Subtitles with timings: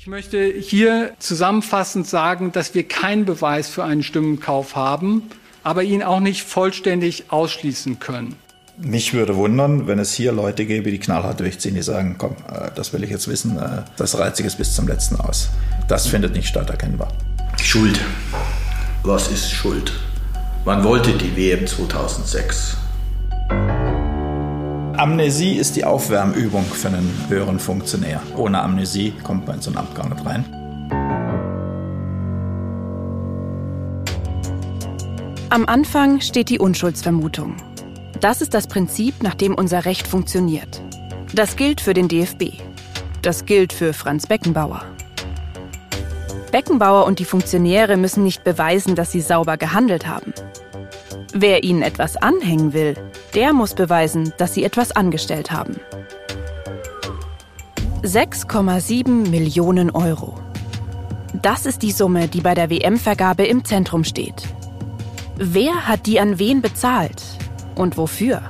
[0.00, 5.24] Ich möchte hier zusammenfassend sagen, dass wir keinen Beweis für einen Stimmenkauf haben,
[5.62, 8.34] aber ihn auch nicht vollständig ausschließen können.
[8.78, 12.70] Mich würde wundern, wenn es hier Leute gäbe, die knallhart durchziehen, die sagen, komm, äh,
[12.74, 15.50] das will ich jetzt wissen, äh, das reizt es bis zum letzten aus.
[15.86, 17.08] Das findet nicht statt, erkennbar.
[17.62, 18.00] Schuld.
[19.02, 19.92] Was ist Schuld?
[20.64, 22.78] Man wollte die WM 2006.
[25.00, 28.20] Amnesie ist die Aufwärmübung für einen höheren Funktionär.
[28.36, 30.44] Ohne Amnesie kommt man in so ein Amt gar nicht rein.
[35.48, 37.56] Am Anfang steht die Unschuldsvermutung.
[38.20, 40.82] Das ist das Prinzip, nach dem unser Recht funktioniert.
[41.32, 42.60] Das gilt für den DFB.
[43.22, 44.84] Das gilt für Franz Beckenbauer.
[46.52, 50.34] Beckenbauer und die Funktionäre müssen nicht beweisen, dass sie sauber gehandelt haben.
[51.32, 52.96] Wer ihnen etwas anhängen will,
[53.34, 55.76] der muss beweisen, dass sie etwas angestellt haben.
[58.02, 60.38] 6,7 Millionen Euro.
[61.42, 64.42] Das ist die Summe, die bei der WM-Vergabe im Zentrum steht.
[65.36, 67.22] Wer hat die an wen bezahlt
[67.76, 68.42] und wofür?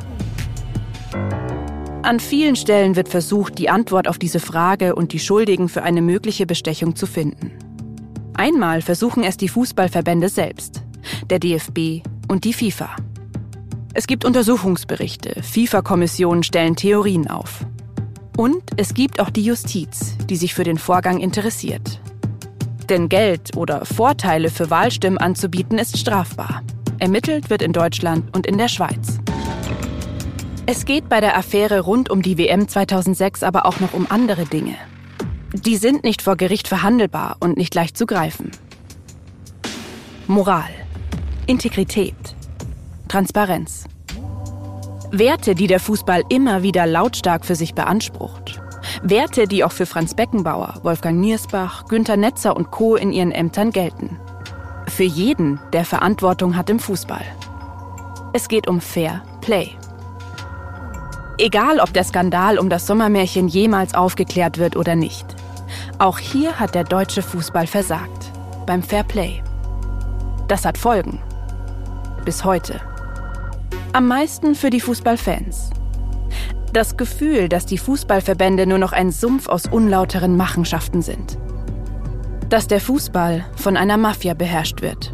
[2.03, 6.01] An vielen Stellen wird versucht, die Antwort auf diese Frage und die Schuldigen für eine
[6.01, 7.53] mögliche Bestechung zu finden.
[8.35, 10.83] Einmal versuchen es die Fußballverbände selbst,
[11.29, 12.97] der DFB und die FIFA.
[13.93, 17.67] Es gibt Untersuchungsberichte, FIFA-Kommissionen stellen Theorien auf.
[18.37, 22.01] Und es gibt auch die Justiz, die sich für den Vorgang interessiert.
[22.89, 26.63] Denn Geld oder Vorteile für Wahlstimmen anzubieten ist strafbar.
[27.01, 29.19] Ermittelt wird in Deutschland und in der Schweiz.
[30.67, 34.45] Es geht bei der Affäre rund um die WM 2006 aber auch noch um andere
[34.45, 34.77] Dinge.
[35.53, 38.53] Die sind nicht vor Gericht verhandelbar und nicht leicht zu greifen.
[40.29, 40.71] Moral,
[41.47, 42.37] Integrität,
[43.11, 43.87] Transparenz.
[45.11, 48.63] Werte, die der Fußball immer wieder lautstark für sich beansprucht.
[49.03, 52.95] Werte, die auch für Franz Beckenbauer, Wolfgang Niersbach, Günter Netzer und Co.
[52.95, 54.17] in ihren Ämtern gelten.
[54.87, 57.25] Für jeden, der Verantwortung hat im Fußball.
[58.33, 59.71] Es geht um Fair Play.
[61.37, 65.27] Egal, ob der Skandal um das Sommermärchen jemals aufgeklärt wird oder nicht.
[65.99, 68.31] Auch hier hat der deutsche Fußball versagt.
[68.67, 69.43] Beim Fair Play.
[70.47, 71.19] Das hat Folgen.
[72.25, 72.81] Bis heute.
[73.93, 75.71] Am meisten für die Fußballfans.
[76.73, 81.37] Das Gefühl, dass die Fußballverbände nur noch ein Sumpf aus unlauteren Machenschaften sind.
[82.49, 85.13] Dass der Fußball von einer Mafia beherrscht wird.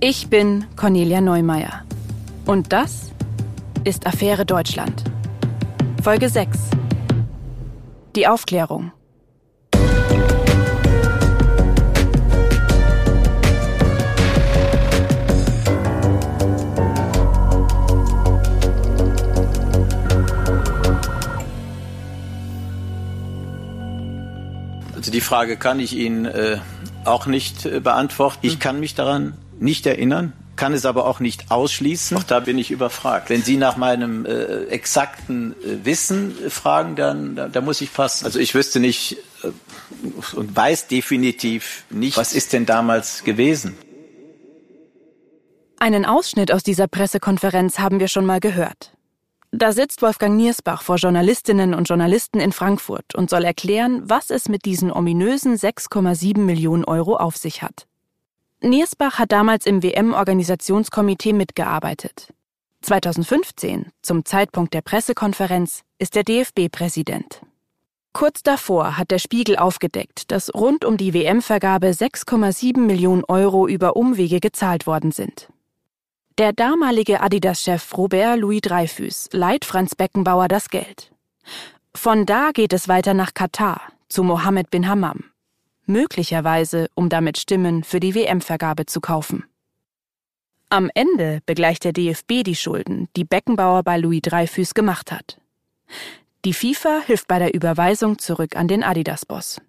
[0.00, 1.84] Ich bin Cornelia Neumeier.
[2.44, 3.12] Und das
[3.84, 5.04] ist Affäre Deutschland.
[6.02, 6.58] Folge 6.
[8.16, 8.90] Die Aufklärung.
[25.30, 26.58] Frage kann ich Ihnen äh,
[27.04, 28.40] auch nicht äh, beantworten.
[28.42, 32.18] Ich kann mich daran nicht erinnern kann es aber auch nicht ausschließen.
[32.18, 33.30] Auch da bin ich überfragt.
[33.30, 38.26] Wenn Sie nach meinem äh, exakten äh, Wissen fragen, dann da, da, muss ich passen.
[38.26, 43.74] Also ich wüsste nicht äh, und weiß definitiv nicht, was ist denn damals gewesen.
[45.78, 48.92] Einen Ausschnitt aus dieser Pressekonferenz haben wir schon mal gehört.
[49.52, 54.48] Da sitzt Wolfgang Niersbach vor Journalistinnen und Journalisten in Frankfurt und soll erklären, was es
[54.48, 57.86] mit diesen ominösen 6,7 Millionen Euro auf sich hat.
[58.62, 62.32] Niersbach hat damals im WM-Organisationskomitee mitgearbeitet.
[62.82, 67.42] 2015, zum Zeitpunkt der Pressekonferenz, ist er DFB-Präsident.
[68.12, 73.96] Kurz davor hat der Spiegel aufgedeckt, dass rund um die WM-Vergabe 6,7 Millionen Euro über
[73.96, 75.49] Umwege gezahlt worden sind.
[76.40, 81.12] Der damalige Adidas-Chef Robert Louis Dreyfus leiht Franz Beckenbauer das Geld.
[81.94, 85.30] Von da geht es weiter nach Katar, zu Mohammed bin Hammam
[85.90, 89.44] möglicherweise um damit Stimmen für die WM-Vergabe zu kaufen.
[90.70, 95.38] Am Ende begleicht der DFB die Schulden, die Beckenbauer bei Louis Dreyfus gemacht hat.
[96.44, 99.60] Die FIFA hilft bei der Überweisung zurück an den Adidas-Boss.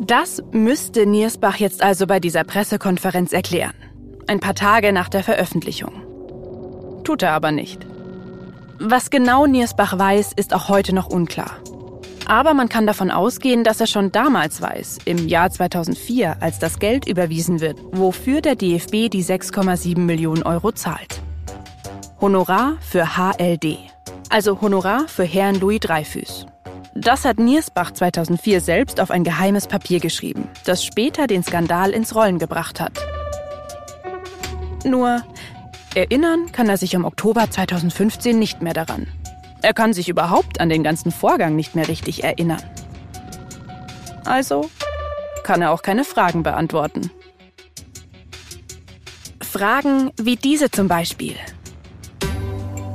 [0.00, 3.74] Das müsste Niersbach jetzt also bei dieser Pressekonferenz erklären.
[4.28, 7.02] Ein paar Tage nach der Veröffentlichung.
[7.02, 7.84] Tut er aber nicht.
[8.78, 11.58] Was genau Niersbach weiß, ist auch heute noch unklar.
[12.26, 16.78] Aber man kann davon ausgehen, dass er schon damals weiß, im Jahr 2004, als das
[16.78, 21.20] Geld überwiesen wird, wofür der DFB die 6,7 Millionen Euro zahlt.
[22.20, 23.78] Honorar für HLD,
[24.28, 26.46] also Honorar für Herrn Louis Dreyfus.
[27.00, 32.12] Das hat Niersbach 2004 selbst auf ein geheimes Papier geschrieben, das später den Skandal ins
[32.14, 32.92] Rollen gebracht hat.
[34.84, 35.22] Nur,
[35.94, 39.06] Erinnern kann er sich im Oktober 2015 nicht mehr daran.
[39.62, 42.62] Er kann sich überhaupt an den ganzen Vorgang nicht mehr richtig erinnern.
[44.24, 44.68] Also
[45.44, 47.12] kann er auch keine Fragen beantworten.
[49.40, 51.36] Fragen wie diese zum Beispiel.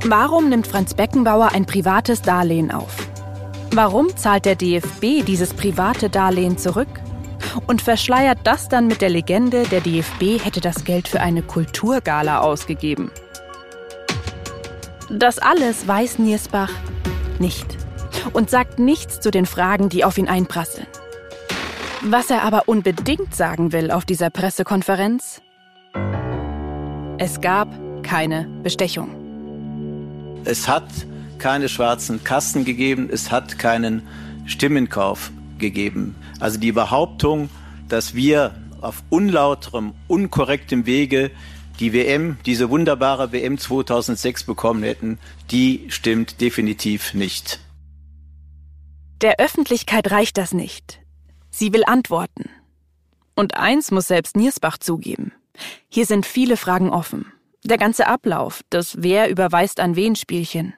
[0.04, 3.04] Warum nimmt Franz Beckenbauer ein privates Darlehen auf?
[3.74, 6.86] Warum zahlt der DFB dieses private Darlehen zurück?
[7.66, 12.38] Und verschleiert das dann mit der Legende, der DFB hätte das Geld für eine Kulturgala
[12.38, 13.10] ausgegeben.
[15.10, 16.70] Das alles weiß Niersbach
[17.40, 17.66] nicht
[18.32, 20.86] und sagt nichts zu den Fragen, die auf ihn einprasseln.
[22.00, 25.42] Was er aber unbedingt sagen will auf dieser Pressekonferenz,
[27.18, 27.68] es gab
[28.04, 29.08] keine Bestechung.
[30.44, 30.84] Es hat
[31.44, 34.08] keine schwarzen Kassen gegeben, es hat keinen
[34.46, 36.16] Stimmenkauf gegeben.
[36.40, 37.50] Also die Behauptung,
[37.86, 41.30] dass wir auf unlauterem, unkorrektem Wege
[41.80, 45.18] die WM, diese wunderbare WM 2006 bekommen hätten,
[45.50, 47.60] die stimmt definitiv nicht.
[49.20, 51.02] Der Öffentlichkeit reicht das nicht.
[51.50, 52.48] Sie will Antworten.
[53.34, 55.34] Und eins muss selbst Niersbach zugeben.
[55.90, 57.34] Hier sind viele Fragen offen.
[57.64, 60.72] Der ganze Ablauf, das Wer überweist an wen Spielchen.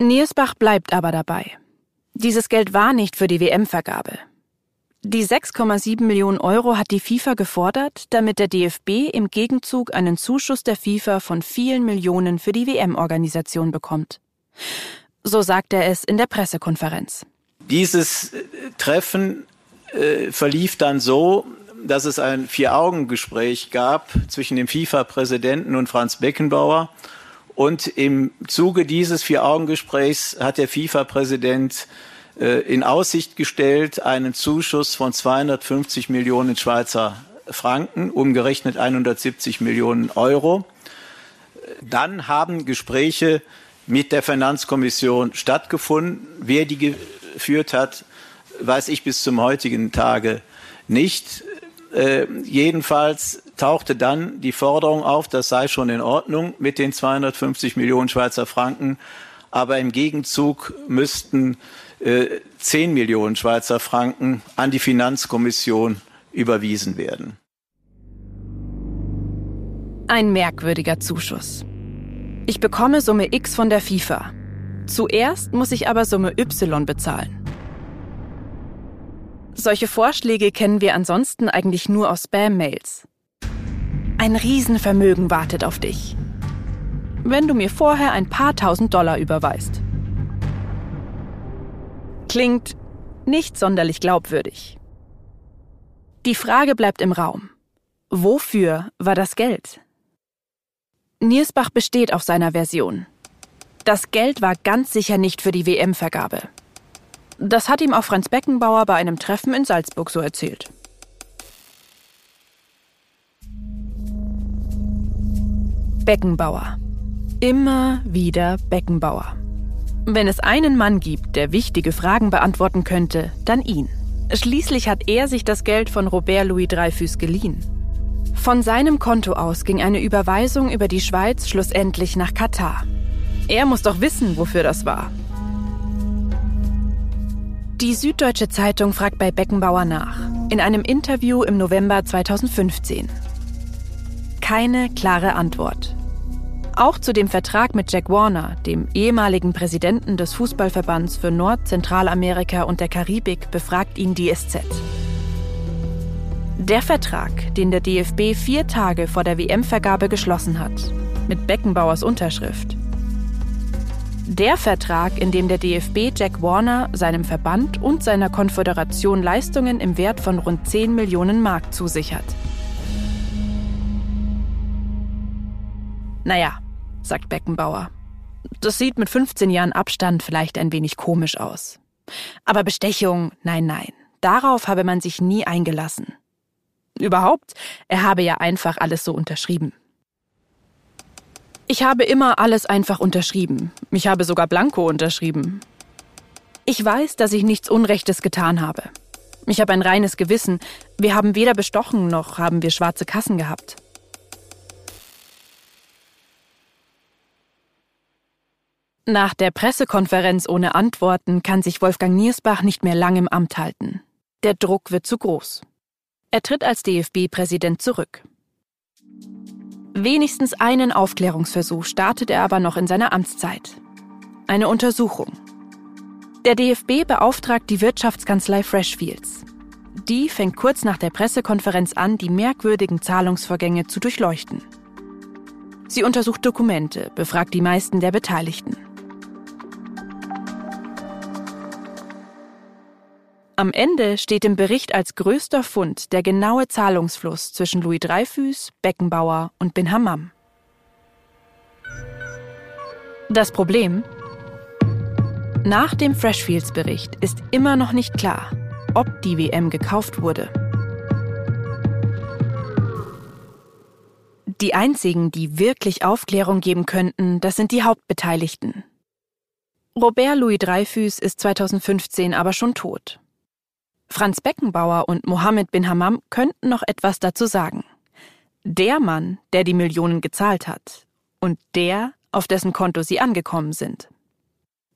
[0.00, 1.58] Niersbach bleibt aber dabei.
[2.14, 4.18] Dieses Geld war nicht für die WM-Vergabe.
[5.02, 10.64] Die 6,7 Millionen Euro hat die FIFA gefordert, damit der DFB im Gegenzug einen Zuschuss
[10.64, 14.20] der FIFA von vielen Millionen für die WM-Organisation bekommt.
[15.22, 17.26] So sagt er es in der Pressekonferenz.
[17.68, 18.44] Dieses äh,
[18.78, 19.46] Treffen
[19.92, 21.46] äh, verlief dann so,
[21.84, 26.90] dass es ein Vier-Augen-Gespräch gab zwischen dem FIFA-Präsidenten und Franz Beckenbauer.
[27.58, 31.88] Und im Zuge dieses Vier-Augen-Gesprächs hat der FIFA-Präsident
[32.38, 37.16] äh, in Aussicht gestellt, einen Zuschuss von 250 Millionen Schweizer
[37.50, 40.66] Franken, umgerechnet 170 Millionen Euro.
[41.82, 43.42] Dann haben Gespräche
[43.88, 46.28] mit der Finanzkommission stattgefunden.
[46.38, 48.04] Wer die geführt hat,
[48.60, 50.42] weiß ich bis zum heutigen Tage
[50.86, 51.42] nicht.
[51.92, 57.76] Äh, jedenfalls tauchte dann die Forderung auf, das sei schon in Ordnung mit den 250
[57.76, 58.98] Millionen Schweizer Franken,
[59.50, 61.56] aber im Gegenzug müssten
[62.00, 66.00] 10 äh, Millionen Schweizer Franken an die Finanzkommission
[66.32, 67.36] überwiesen werden.
[70.06, 71.64] Ein merkwürdiger Zuschuss.
[72.46, 74.32] Ich bekomme Summe X von der FIFA.
[74.86, 77.44] Zuerst muss ich aber Summe Y bezahlen.
[79.54, 83.08] Solche Vorschläge kennen wir ansonsten eigentlich nur aus Spam-Mails.
[84.20, 86.16] Ein Riesenvermögen wartet auf dich.
[87.22, 89.80] Wenn du mir vorher ein paar tausend Dollar überweist.
[92.28, 92.76] Klingt
[93.26, 94.76] nicht sonderlich glaubwürdig.
[96.26, 97.50] Die Frage bleibt im Raum.
[98.10, 99.80] Wofür war das Geld?
[101.20, 103.06] Niersbach besteht auf seiner Version.
[103.84, 106.40] Das Geld war ganz sicher nicht für die WM-Vergabe.
[107.38, 110.70] Das hat ihm auch Franz Beckenbauer bei einem Treffen in Salzburg so erzählt.
[116.08, 116.78] Beckenbauer.
[117.40, 119.36] Immer wieder Beckenbauer.
[120.06, 123.90] Wenn es einen Mann gibt, der wichtige Fragen beantworten könnte, dann ihn.
[124.32, 127.58] Schließlich hat er sich das Geld von Robert Louis Dreyfus geliehen.
[128.34, 132.84] Von seinem Konto aus ging eine Überweisung über die Schweiz schlussendlich nach Katar.
[133.46, 135.10] Er muss doch wissen, wofür das war.
[137.82, 140.18] Die Süddeutsche Zeitung fragt bei Beckenbauer nach,
[140.48, 143.10] in einem Interview im November 2015.
[144.40, 145.97] Keine klare Antwort.
[146.78, 152.62] Auch zu dem Vertrag mit Jack Warner, dem ehemaligen Präsidenten des Fußballverbands für Nord-, Zentralamerika
[152.62, 154.60] und der Karibik, befragt ihn die SZ.
[156.56, 160.92] Der Vertrag, den der DFB vier Tage vor der WM-Vergabe geschlossen hat,
[161.26, 162.76] mit Beckenbauers Unterschrift.
[164.28, 169.98] Der Vertrag, in dem der DFB Jack Warner, seinem Verband und seiner Konföderation Leistungen im
[169.98, 172.36] Wert von rund 10 Millionen Mark zusichert.
[176.22, 176.58] Naja,
[177.02, 177.90] sagt Beckenbauer.
[178.60, 181.78] Das sieht mit 15 Jahren Abstand vielleicht ein wenig komisch aus.
[182.44, 186.14] Aber Bestechung, nein, nein, darauf habe man sich nie eingelassen.
[186.98, 187.54] Überhaupt,
[187.86, 189.72] er habe ja einfach alles so unterschrieben.
[191.66, 193.72] Ich habe immer alles einfach unterschrieben.
[193.90, 195.60] Ich habe sogar Blanko unterschrieben.
[196.64, 198.84] Ich weiß, dass ich nichts Unrechtes getan habe.
[199.46, 200.60] Ich habe ein reines Gewissen.
[200.98, 203.76] Wir haben weder bestochen noch haben wir schwarze Kassen gehabt.
[209.10, 214.02] Nach der Pressekonferenz ohne Antworten kann sich Wolfgang Niersbach nicht mehr lang im Amt halten.
[214.42, 215.62] Der Druck wird zu groß.
[216.30, 218.22] Er tritt als DFB-Präsident zurück.
[219.94, 223.80] Wenigstens einen Aufklärungsversuch startet er aber noch in seiner Amtszeit.
[224.46, 225.32] Eine Untersuchung.
[226.44, 229.46] Der DFB beauftragt die Wirtschaftskanzlei Freshfields.
[230.06, 234.62] Die fängt kurz nach der Pressekonferenz an, die merkwürdigen Zahlungsvorgänge zu durchleuchten.
[235.88, 238.76] Sie untersucht Dokumente, befragt die meisten der Beteiligten.
[243.58, 249.50] Am Ende steht im Bericht als größter Fund der genaue Zahlungsfluss zwischen Louis Dreyfus, Beckenbauer
[249.58, 250.30] und Bin Hammam.
[253.28, 254.04] Das Problem?
[255.64, 258.52] Nach dem Freshfields-Bericht ist immer noch nicht klar,
[258.94, 260.52] ob die WM gekauft wurde.
[264.60, 268.84] Die einzigen, die wirklich Aufklärung geben könnten, das sind die Hauptbeteiligten.
[270.00, 273.18] Robert Louis Dreyfus ist 2015 aber schon tot.
[274.10, 277.84] Franz Beckenbauer und Mohammed bin Hammam könnten noch etwas dazu sagen.
[278.64, 281.06] Der Mann, der die Millionen gezahlt hat
[281.40, 284.08] und der, auf dessen Konto sie angekommen sind.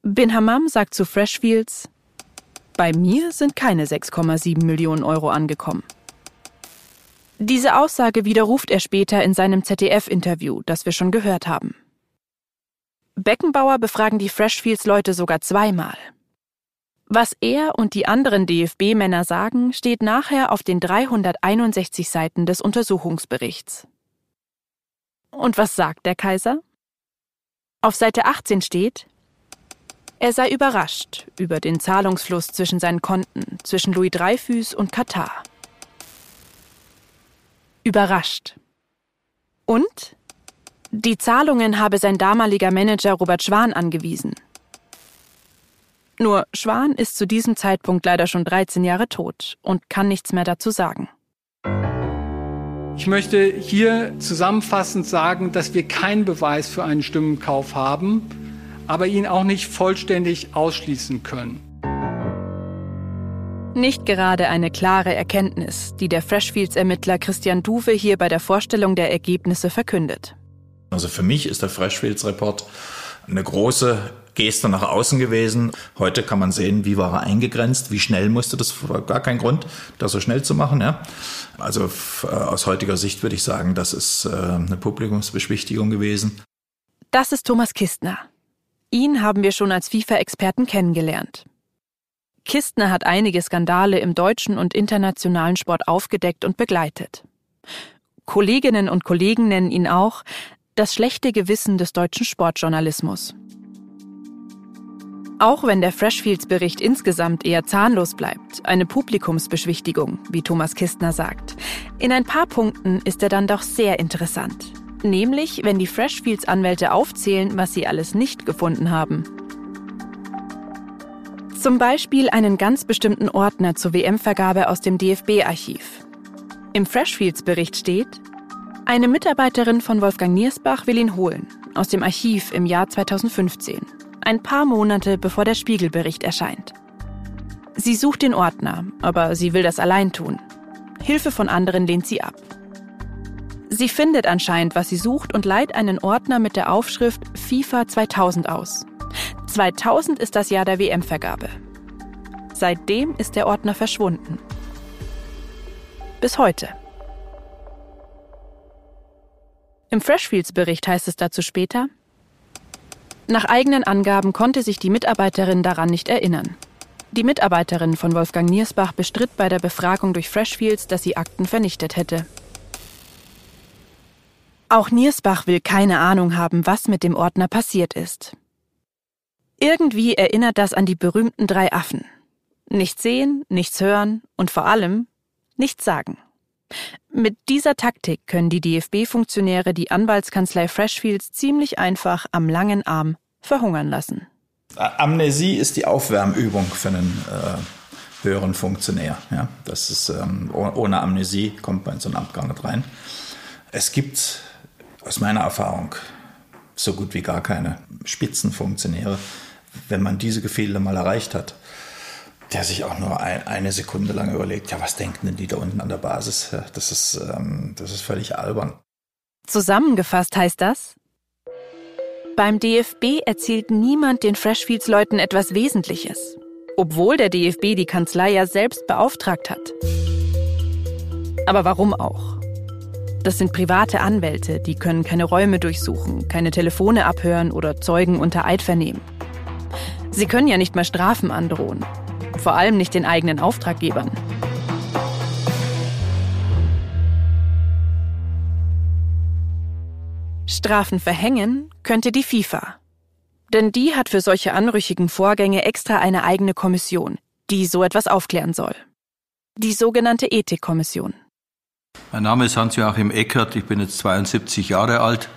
[0.02, 1.88] Bin Hammam sagt zu Freshfields,
[2.76, 5.84] bei mir sind keine 6,7 Millionen Euro angekommen.
[7.38, 11.74] Diese Aussage widerruft er später in seinem ZDF-Interview, das wir schon gehört haben.
[13.14, 15.96] Beckenbauer befragen die Freshfields-Leute sogar zweimal.
[17.14, 23.86] Was er und die anderen DFB-Männer sagen, steht nachher auf den 361 Seiten des Untersuchungsberichts.
[25.30, 26.60] Und was sagt der Kaiser?
[27.82, 29.06] Auf Seite 18 steht,
[30.20, 35.42] er sei überrascht über den Zahlungsfluss zwischen seinen Konten, zwischen Louis Dreyfus und Katar.
[37.84, 38.54] Überrascht.
[39.66, 40.16] Und?
[40.92, 44.34] Die Zahlungen habe sein damaliger Manager Robert Schwan angewiesen.
[46.22, 50.44] Nur Schwan ist zu diesem Zeitpunkt leider schon 13 Jahre tot und kann nichts mehr
[50.44, 51.08] dazu sagen.
[52.96, 58.22] Ich möchte hier zusammenfassend sagen, dass wir keinen Beweis für einen Stimmenkauf haben,
[58.86, 61.60] aber ihn auch nicht vollständig ausschließen können.
[63.74, 69.10] Nicht gerade eine klare Erkenntnis, die der Freshfields-Ermittler Christian Duwe hier bei der Vorstellung der
[69.10, 70.36] Ergebnisse verkündet.
[70.90, 72.64] Also für mich ist der Freshfields-Report
[73.26, 73.98] eine große
[74.34, 75.72] Geste nach außen gewesen.
[75.98, 78.74] Heute kann man sehen, wie war er eingegrenzt, wie schnell musste das,
[79.06, 79.66] gar kein Grund,
[79.98, 80.80] das so schnell zu machen.
[80.80, 81.02] Ja.
[81.58, 81.90] Also
[82.24, 86.40] äh, aus heutiger Sicht würde ich sagen, das ist äh, eine Publikumsbeschwichtigung gewesen.
[87.10, 88.18] Das ist Thomas Kistner.
[88.90, 91.44] Ihn haben wir schon als FIFA-Experten kennengelernt.
[92.44, 97.22] Kistner hat einige Skandale im deutschen und internationalen Sport aufgedeckt und begleitet.
[98.24, 100.22] Kolleginnen und Kollegen nennen ihn auch
[100.74, 103.34] das schlechte Gewissen des deutschen Sportjournalismus.
[105.42, 111.56] Auch wenn der Freshfields-Bericht insgesamt eher zahnlos bleibt, eine Publikumsbeschwichtigung, wie Thomas Kistner sagt,
[111.98, 114.72] in ein paar Punkten ist er dann doch sehr interessant.
[115.02, 119.24] Nämlich, wenn die Freshfields-Anwälte aufzählen, was sie alles nicht gefunden haben.
[121.60, 126.06] Zum Beispiel einen ganz bestimmten Ordner zur WM-Vergabe aus dem DFB-Archiv.
[126.72, 128.20] Im Freshfields-Bericht steht,
[128.84, 133.80] eine Mitarbeiterin von Wolfgang Niersbach will ihn holen, aus dem Archiv im Jahr 2015,
[134.26, 136.72] ein paar Monate bevor der Spiegelbericht erscheint.
[137.74, 140.40] Sie sucht den Ordner, aber sie will das allein tun.
[141.02, 142.34] Hilfe von anderen lehnt sie ab.
[143.70, 148.48] Sie findet anscheinend, was sie sucht und leiht einen Ordner mit der Aufschrift FIFA 2000
[148.48, 148.84] aus.
[149.46, 151.48] 2000 ist das Jahr der WM-Vergabe.
[152.54, 154.38] Seitdem ist der Ordner verschwunden.
[156.20, 156.68] Bis heute.
[159.90, 161.88] Im Freshfields-Bericht heißt es dazu später,
[163.32, 166.56] nach eigenen Angaben konnte sich die Mitarbeiterin daran nicht erinnern.
[167.12, 171.96] Die Mitarbeiterin von Wolfgang Niersbach bestritt bei der Befragung durch Freshfields, dass sie Akten vernichtet
[171.96, 172.26] hätte.
[174.70, 178.34] Auch Niersbach will keine Ahnung haben, was mit dem Ordner passiert ist.
[179.60, 182.06] Irgendwie erinnert das an die berühmten drei Affen.
[182.70, 185.06] Nichts sehen, nichts hören und vor allem
[185.56, 186.16] nichts sagen.
[187.10, 193.88] Mit dieser Taktik können die DFB-Funktionäre die Anwaltskanzlei Freshfields ziemlich einfach am langen Arm verhungern
[193.88, 194.26] lassen.
[194.76, 199.18] Amnesie ist die Aufwärmübung für einen äh, höheren Funktionär.
[199.30, 202.84] Ja, das ist ähm, ohne Amnesie kommt man in so ein Amt gar nicht rein.
[203.70, 204.40] Es gibt
[205.04, 205.94] aus meiner Erfahrung
[206.74, 209.18] so gut wie gar keine Spitzenfunktionäre,
[209.88, 211.54] wenn man diese Gefilde mal erreicht hat,
[212.52, 215.56] der sich auch nur ein, eine Sekunde lang überlegt, ja, was denken denn die da
[215.56, 216.54] unten an der Basis?
[216.72, 218.74] Das ist, ähm, das ist völlig albern.
[219.46, 220.94] Zusammengefasst heißt das,
[222.36, 226.38] beim DFB erzielt niemand den Freshfields-Leuten etwas Wesentliches,
[226.76, 229.72] obwohl der DFB die Kanzlei ja selbst beauftragt hat.
[231.46, 232.38] Aber warum auch?
[233.22, 238.44] Das sind private Anwälte, die können keine Räume durchsuchen, keine Telefone abhören oder Zeugen unter
[238.46, 239.00] Eid vernehmen.
[240.10, 241.84] Sie können ja nicht mal Strafen androhen.
[242.38, 244.10] Vor allem nicht den eigenen Auftraggebern.
[250.46, 252.76] Strafen verhängen könnte die FIFA.
[253.52, 257.18] Denn die hat für solche anrüchigen Vorgänge extra eine eigene Kommission,
[257.50, 258.74] die so etwas aufklären soll.
[259.56, 261.14] Die sogenannte Ethikkommission.
[262.10, 265.28] Mein Name ist Hans-Joachim Eckert, ich bin jetzt 72 Jahre alt,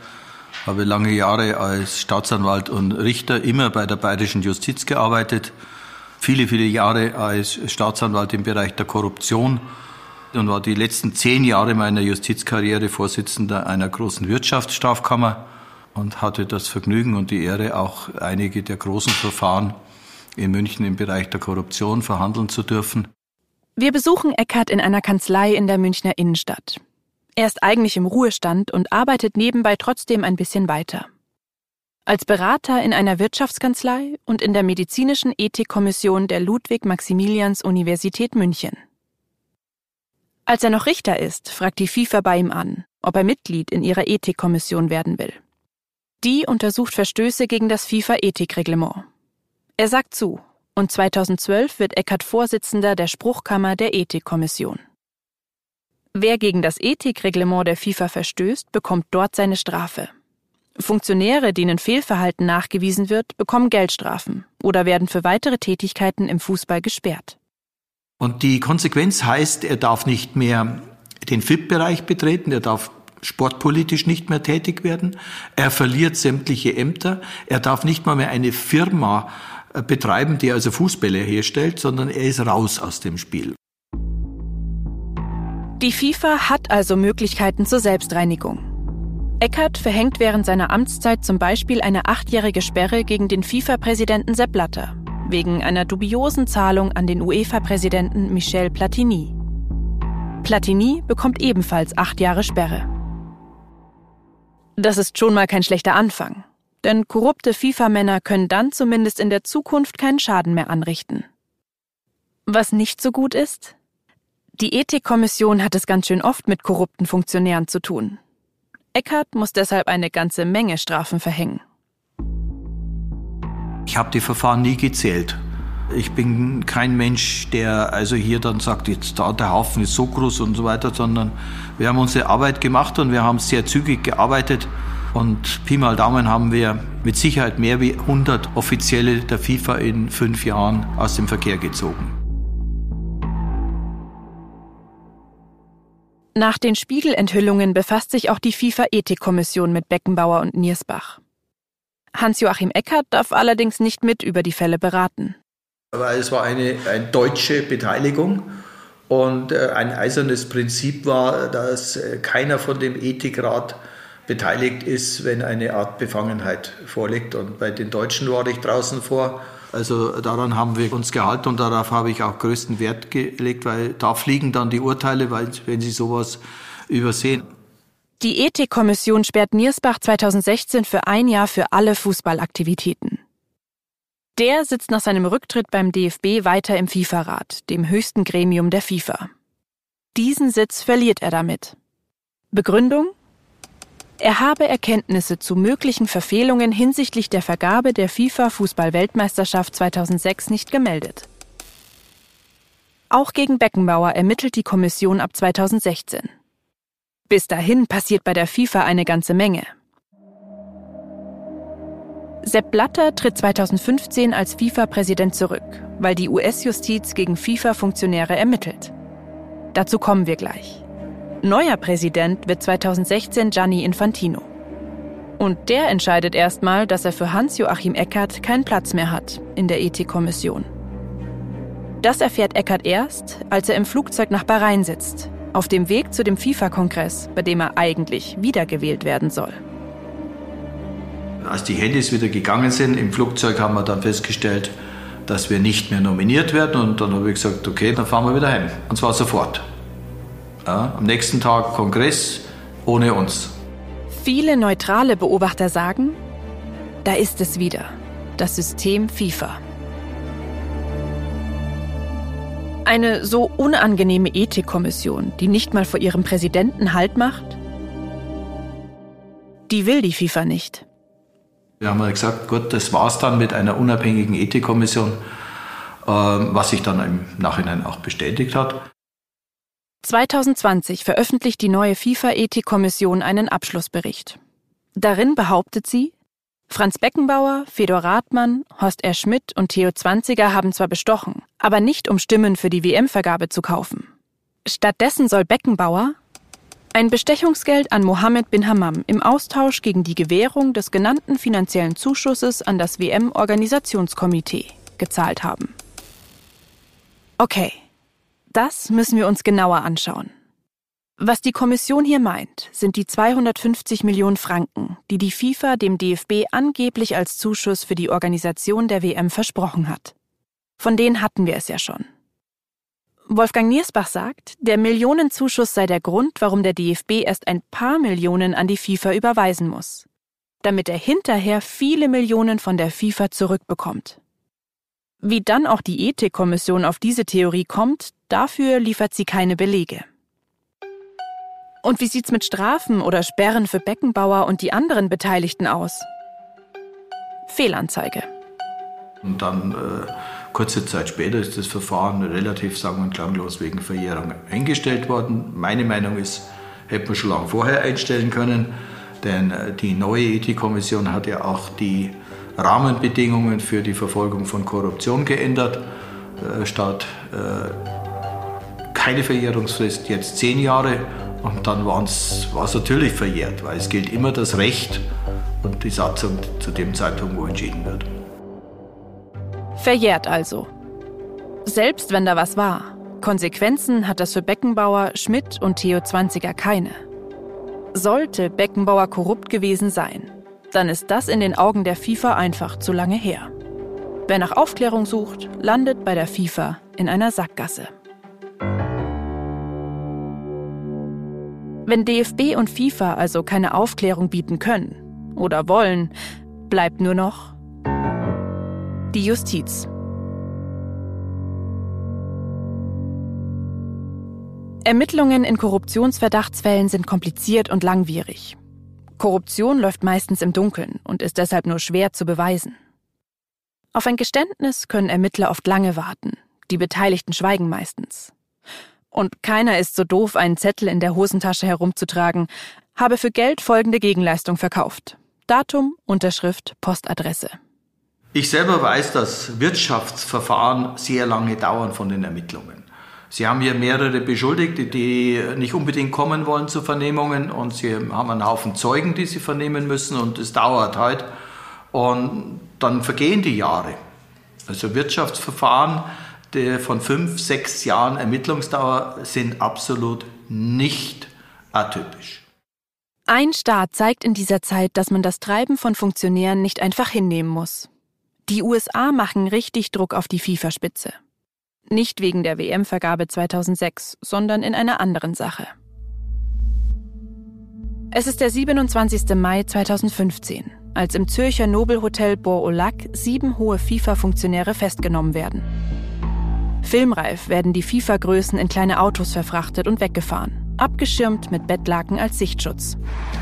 [0.65, 5.51] habe lange Jahre als Staatsanwalt und Richter immer bei der bayerischen Justiz gearbeitet,
[6.19, 9.59] viele, viele Jahre als Staatsanwalt im Bereich der Korruption
[10.37, 15.45] und war die letzten zehn Jahre meiner Justizkarriere Vorsitzender einer großen Wirtschaftsstrafkammer
[15.93, 19.73] und hatte das Vergnügen und die Ehre, auch einige der großen Verfahren
[20.35, 23.07] in München im Bereich der Korruption verhandeln zu dürfen.
[23.75, 26.79] Wir besuchen Eckert in einer Kanzlei in der Münchner Innenstadt.
[27.35, 31.07] Er ist eigentlich im Ruhestand und arbeitet nebenbei trotzdem ein bisschen weiter.
[32.05, 38.77] Als Berater in einer Wirtschaftskanzlei und in der medizinischen Ethikkommission der Ludwig-Maximilians-Universität München.
[40.45, 43.83] Als er noch Richter ist, fragt die FIFA bei ihm an, ob er Mitglied in
[43.83, 45.33] ihrer Ethikkommission werden will.
[46.23, 49.05] Die untersucht Verstöße gegen das FIFA-Ethikreglement.
[49.77, 50.39] Er sagt zu
[50.75, 54.79] und 2012 wird Eckert Vorsitzender der Spruchkammer der Ethikkommission.
[56.13, 60.09] Wer gegen das Ethikreglement der FIFA verstößt, bekommt dort seine Strafe.
[60.79, 67.37] Funktionäre, denen Fehlverhalten nachgewiesen wird, bekommen Geldstrafen oder werden für weitere Tätigkeiten im Fußball gesperrt.
[68.25, 70.81] Und die Konsequenz heißt, er darf nicht mehr
[71.29, 72.89] den FIP-Bereich betreten, er darf
[73.21, 75.17] sportpolitisch nicht mehr tätig werden,
[75.55, 79.29] er verliert sämtliche Ämter, er darf nicht mal mehr eine Firma
[79.75, 83.53] äh, betreiben, die also Fußbälle herstellt, sondern er ist raus aus dem Spiel.
[85.83, 89.37] Die FIFA hat also Möglichkeiten zur Selbstreinigung.
[89.39, 94.95] Eckert verhängt während seiner Amtszeit zum Beispiel eine achtjährige Sperre gegen den FIFA-Präsidenten Sepp Blatter
[95.29, 99.35] wegen einer dubiosen Zahlung an den UEFA-Präsidenten Michel Platini.
[100.43, 102.87] Platini bekommt ebenfalls acht Jahre Sperre.
[104.75, 106.43] Das ist schon mal kein schlechter Anfang.
[106.83, 111.25] Denn korrupte FIFA-Männer können dann zumindest in der Zukunft keinen Schaden mehr anrichten.
[112.45, 113.75] Was nicht so gut ist?
[114.53, 118.19] Die Ethikkommission hat es ganz schön oft mit korrupten Funktionären zu tun.
[118.93, 121.59] Eckert muss deshalb eine ganze Menge Strafen verhängen.
[123.85, 125.37] Ich habe die Verfahren nie gezählt.
[125.95, 130.07] Ich bin kein Mensch, der also hier dann sagt, jetzt da der Haufen ist so
[130.07, 131.31] groß und so weiter, sondern
[131.77, 134.67] wir haben unsere Arbeit gemacht und wir haben sehr zügig gearbeitet.
[135.13, 140.09] Und Pi mal Daumen haben wir mit Sicherheit mehr wie 100 Offizielle der FIFA in
[140.09, 142.11] fünf Jahren aus dem Verkehr gezogen.
[146.37, 151.21] Nach den Spiegelenthüllungen befasst sich auch die FIFA-Ethikkommission mit Beckenbauer und Niersbach.
[152.15, 155.35] Hans-Joachim Eckert darf allerdings nicht mit über die Fälle beraten.
[155.91, 158.43] Weil es war eine, eine deutsche Beteiligung
[159.07, 163.75] und äh, ein eisernes Prinzip war, dass äh, keiner von dem Ethikrat
[164.27, 167.35] beteiligt ist, wenn eine Art Befangenheit vorliegt.
[167.35, 169.41] Und bei den Deutschen war ich draußen vor.
[169.71, 173.93] Also daran haben wir uns gehalten und darauf habe ich auch größten Wert gelegt, weil
[173.93, 176.39] da fliegen dann die Urteile, weil, wenn Sie sowas
[176.87, 177.43] übersehen.
[178.21, 183.19] Die Ethikkommission sperrt Niersbach 2016 für ein Jahr für alle Fußballaktivitäten.
[184.37, 189.29] Der sitzt nach seinem Rücktritt beim DFB weiter im FIFA-Rat, dem höchsten Gremium der FIFA.
[190.17, 191.75] Diesen Sitz verliert er damit.
[192.51, 193.07] Begründung?
[194.17, 201.27] Er habe Erkenntnisse zu möglichen Verfehlungen hinsichtlich der Vergabe der FIFA Fußball-Weltmeisterschaft 2006 nicht gemeldet.
[203.09, 206.29] Auch gegen Beckenbauer ermittelt die Kommission ab 2016.
[207.27, 209.63] Bis dahin passiert bei der FIFA eine ganze Menge.
[212.43, 215.63] Sepp Blatter tritt 2015 als FIFA-Präsident zurück,
[215.97, 218.93] weil die US-Justiz gegen FIFA-Funktionäre ermittelt.
[219.73, 220.83] Dazu kommen wir gleich.
[221.41, 224.43] Neuer Präsident wird 2016 Gianni Infantino.
[225.39, 229.81] Und der entscheidet erstmal, dass er für Hans-Joachim Eckert keinen Platz mehr hat in der
[229.81, 230.63] Ethikkommission.
[232.03, 236.23] Das erfährt Eckert erst, als er im Flugzeug nach Bahrain sitzt, auf dem Weg zu
[236.23, 239.53] dem FIFA-Kongress, bei dem er eigentlich wiedergewählt werden soll.
[241.49, 244.69] Als die Handys wieder gegangen sind im Flugzeug, haben wir dann festgestellt,
[245.25, 246.81] dass wir nicht mehr nominiert werden.
[246.81, 248.69] Und dann habe ich gesagt, okay, dann fahren wir wieder heim.
[248.89, 249.61] Und zwar sofort.
[250.67, 252.41] Ja, am nächsten Tag Kongress
[252.85, 253.51] ohne uns.
[254.23, 256.11] Viele neutrale Beobachter sagen,
[257.03, 257.85] da ist es wieder,
[258.37, 259.59] das System FIFA.
[262.85, 267.57] Eine so unangenehme Ethikkommission, die nicht mal vor ihrem Präsidenten Halt macht,
[269.71, 270.85] Die will die FIFA nicht.
[271.79, 275.11] Wir haben gesagt, gut, das war's dann mit einer unabhängigen Ethikkommission,
[276.07, 278.91] ähm, was sich dann im Nachhinein auch bestätigt hat.
[280.03, 284.39] 2020 veröffentlicht die neue FIFA-Ethikkommission einen Abschlussbericht.
[284.93, 286.13] Darin behauptet sie,
[286.67, 289.13] Franz Beckenbauer, Fedor Rathmann, Horst R.
[289.13, 293.61] Schmidt und Theo Zwanziger haben zwar bestochen, aber nicht um Stimmen für die WM-Vergabe zu
[293.61, 294.07] kaufen.
[294.67, 296.15] Stattdessen soll Beckenbauer
[296.95, 302.61] ein Bestechungsgeld an Mohammed bin Hammam im Austausch gegen die Gewährung des genannten finanziellen Zuschusses
[302.61, 305.75] an das WM-Organisationskomitee gezahlt haben.
[307.37, 307.73] Okay,
[308.53, 310.29] das müssen wir uns genauer anschauen.
[311.17, 316.43] Was die Kommission hier meint, sind die 250 Millionen Franken, die die FIFA dem DFB
[316.51, 320.13] angeblich als Zuschuss für die Organisation der WM versprochen hat.
[320.77, 322.03] Von denen hatten wir es ja schon.
[323.27, 328.53] Wolfgang Niersbach sagt, der Millionenzuschuss sei der Grund, warum der DFB erst ein paar Millionen
[328.53, 330.05] an die FIFA überweisen muss,
[330.63, 334.19] damit er hinterher viele Millionen von der FIFA zurückbekommt.
[335.21, 340.03] Wie dann auch die Ethikkommission auf diese Theorie kommt, dafür liefert sie keine Belege.
[341.85, 346.01] Und wie sieht's mit Strafen oder Sperren für Beckenbauer und die anderen Beteiligten aus?
[347.45, 348.23] Fehlanzeige.
[349.21, 350.11] Und dann äh,
[350.51, 355.51] kurze Zeit später ist das Verfahren relativ sang- und klanglos wegen Verjährung eingestellt worden.
[355.53, 356.49] Meine Meinung ist,
[356.87, 358.73] hätte man schon lange vorher einstellen können,
[359.23, 362.15] denn äh, die neue Ethikkommission hat ja auch die
[362.57, 365.77] Rahmenbedingungen für die Verfolgung von Korruption geändert.
[365.77, 367.69] Äh, statt äh,
[368.95, 371.05] keine Verjährungsfrist, jetzt zehn Jahre
[371.45, 374.99] und dann war es natürlich verjährt, weil es gilt immer das Recht
[375.63, 378.05] und die Satzung zu dem Zeitpunkt, wo entschieden wird.
[379.77, 380.67] Verjährt also.
[381.65, 382.97] Selbst wenn da was war.
[383.21, 386.91] Konsequenzen hat das für Beckenbauer, Schmidt und Theo Zwanziger keine.
[387.93, 390.31] Sollte Beckenbauer korrupt gewesen sein,
[390.73, 393.51] dann ist das in den Augen der FIFA einfach zu lange her.
[394.27, 397.87] Wer nach Aufklärung sucht, landet bei der FIFA in einer Sackgasse.
[401.85, 406.11] Wenn DFB und FIFA also keine Aufklärung bieten können oder wollen,
[406.69, 407.53] bleibt nur noch
[409.13, 409.87] die Justiz.
[414.83, 418.57] Ermittlungen in Korruptionsverdachtsfällen sind kompliziert und langwierig.
[419.17, 422.75] Korruption läuft meistens im Dunkeln und ist deshalb nur schwer zu beweisen.
[423.93, 426.33] Auf ein Geständnis können Ermittler oft lange warten.
[426.69, 428.34] Die Beteiligten schweigen meistens.
[429.15, 432.47] Und keiner ist so doof, einen Zettel in der Hosentasche herumzutragen,
[432.97, 435.15] habe für Geld folgende Gegenleistung verkauft.
[435.47, 437.49] Datum, Unterschrift, Postadresse.
[438.33, 442.83] Ich selber weiß, dass Wirtschaftsverfahren sehr lange dauern von den Ermittlungen.
[443.29, 448.29] Sie haben hier mehrere Beschuldigte, die nicht unbedingt kommen wollen zu Vernehmungen und Sie haben
[448.29, 451.23] einen Haufen Zeugen, die Sie vernehmen müssen und es dauert halt.
[451.93, 453.93] Und dann vergehen die Jahre.
[454.67, 456.03] Also Wirtschaftsverfahren
[456.79, 461.27] von fünf, sechs Jahren Ermittlungsdauer sind absolut nicht
[461.71, 462.43] atypisch.
[463.27, 467.49] Ein Staat zeigt in dieser Zeit, dass man das Treiben von Funktionären nicht einfach hinnehmen
[467.49, 467.89] muss.
[468.49, 471.11] Die USA machen richtig Druck auf die FIFA-Spitze.
[471.89, 475.67] Nicht wegen der WM-Vergabe 2006, sondern in einer anderen Sache.
[478.11, 479.35] Es ist der 27.
[479.35, 485.63] Mai 2015, als im Zürcher Nobelhotel Bourg-au-Lac sieben hohe FIFA-Funktionäre festgenommen werden.
[486.85, 492.95] Filmreif werden die FIFA-Größen in kleine Autos verfrachtet und weggefahren, abgeschirmt mit Bettlaken als Sichtschutz.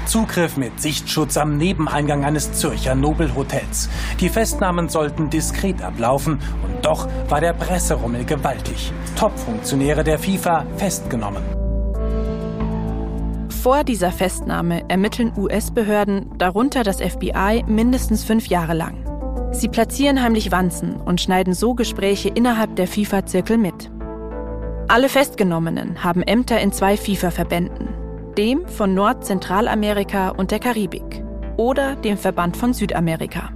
[0.05, 3.89] Zugriff mit Sichtschutz am Nebeneingang eines Zürcher Nobelhotels.
[4.21, 8.93] Die Festnahmen sollten diskret ablaufen und doch war der Presserummel gewaltig.
[9.17, 11.43] Top-Funktionäre der FIFA festgenommen.
[13.61, 19.02] Vor dieser Festnahme ermitteln US-Behörden, darunter das FBI, mindestens fünf Jahre lang.
[19.53, 23.91] Sie platzieren heimlich Wanzen und schneiden so Gespräche innerhalb der FIFA-Zirkel mit.
[24.87, 27.89] Alle Festgenommenen haben Ämter in zwei FIFA-Verbänden,
[28.35, 31.23] dem von Nordzentralamerika und der Karibik
[31.55, 33.51] oder dem Verband von Südamerika.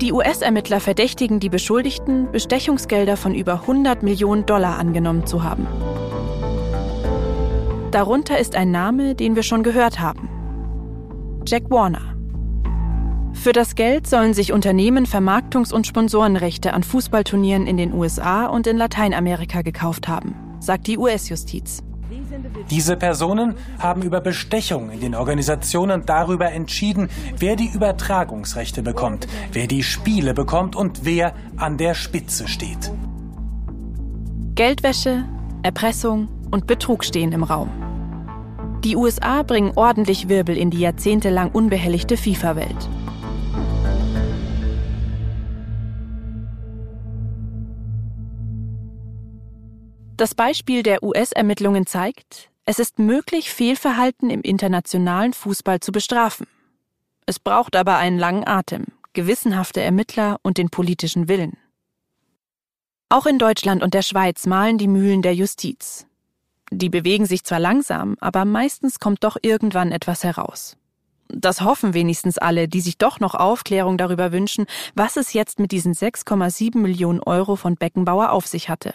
[0.00, 5.66] Die US-Ermittler verdächtigen die Beschuldigten, Bestechungsgelder von über 100 Millionen Dollar angenommen zu haben.
[7.90, 10.28] Darunter ist ein Name, den wir schon gehört haben.
[11.46, 12.13] Jack Warner.
[13.34, 18.66] Für das Geld sollen sich Unternehmen Vermarktungs- und Sponsorenrechte an Fußballturnieren in den USA und
[18.66, 21.82] in Lateinamerika gekauft haben, sagt die US-Justiz.
[22.70, 29.66] Diese Personen haben über Bestechung in den Organisationen darüber entschieden, wer die Übertragungsrechte bekommt, wer
[29.66, 32.92] die Spiele bekommt und wer an der Spitze steht.
[34.54, 35.24] Geldwäsche,
[35.62, 37.68] Erpressung und Betrug stehen im Raum.
[38.84, 42.88] Die USA bringen ordentlich Wirbel in die jahrzehntelang unbehelligte FIFA-Welt.
[50.16, 56.46] Das Beispiel der US-Ermittlungen zeigt, es ist möglich, Fehlverhalten im internationalen Fußball zu bestrafen.
[57.26, 61.56] Es braucht aber einen langen Atem, gewissenhafte Ermittler und den politischen Willen.
[63.08, 66.06] Auch in Deutschland und der Schweiz malen die Mühlen der Justiz.
[66.70, 70.76] Die bewegen sich zwar langsam, aber meistens kommt doch irgendwann etwas heraus.
[71.28, 75.72] Das hoffen wenigstens alle, die sich doch noch Aufklärung darüber wünschen, was es jetzt mit
[75.72, 78.94] diesen 6,7 Millionen Euro von Beckenbauer auf sich hatte.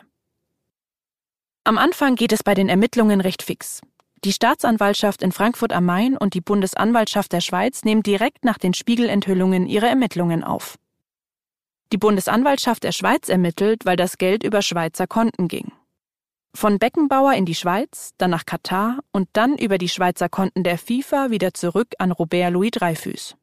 [1.63, 3.81] Am Anfang geht es bei den Ermittlungen recht fix.
[4.23, 8.73] Die Staatsanwaltschaft in Frankfurt am Main und die Bundesanwaltschaft der Schweiz nehmen direkt nach den
[8.73, 10.77] Spiegelenthüllungen ihre Ermittlungen auf.
[11.91, 15.71] Die Bundesanwaltschaft der Schweiz ermittelt, weil das Geld über Schweizer Konten ging.
[16.53, 20.77] Von Beckenbauer in die Schweiz, dann nach Katar und dann über die Schweizer Konten der
[20.77, 23.35] FIFA wieder zurück an Robert Louis Dreyfus.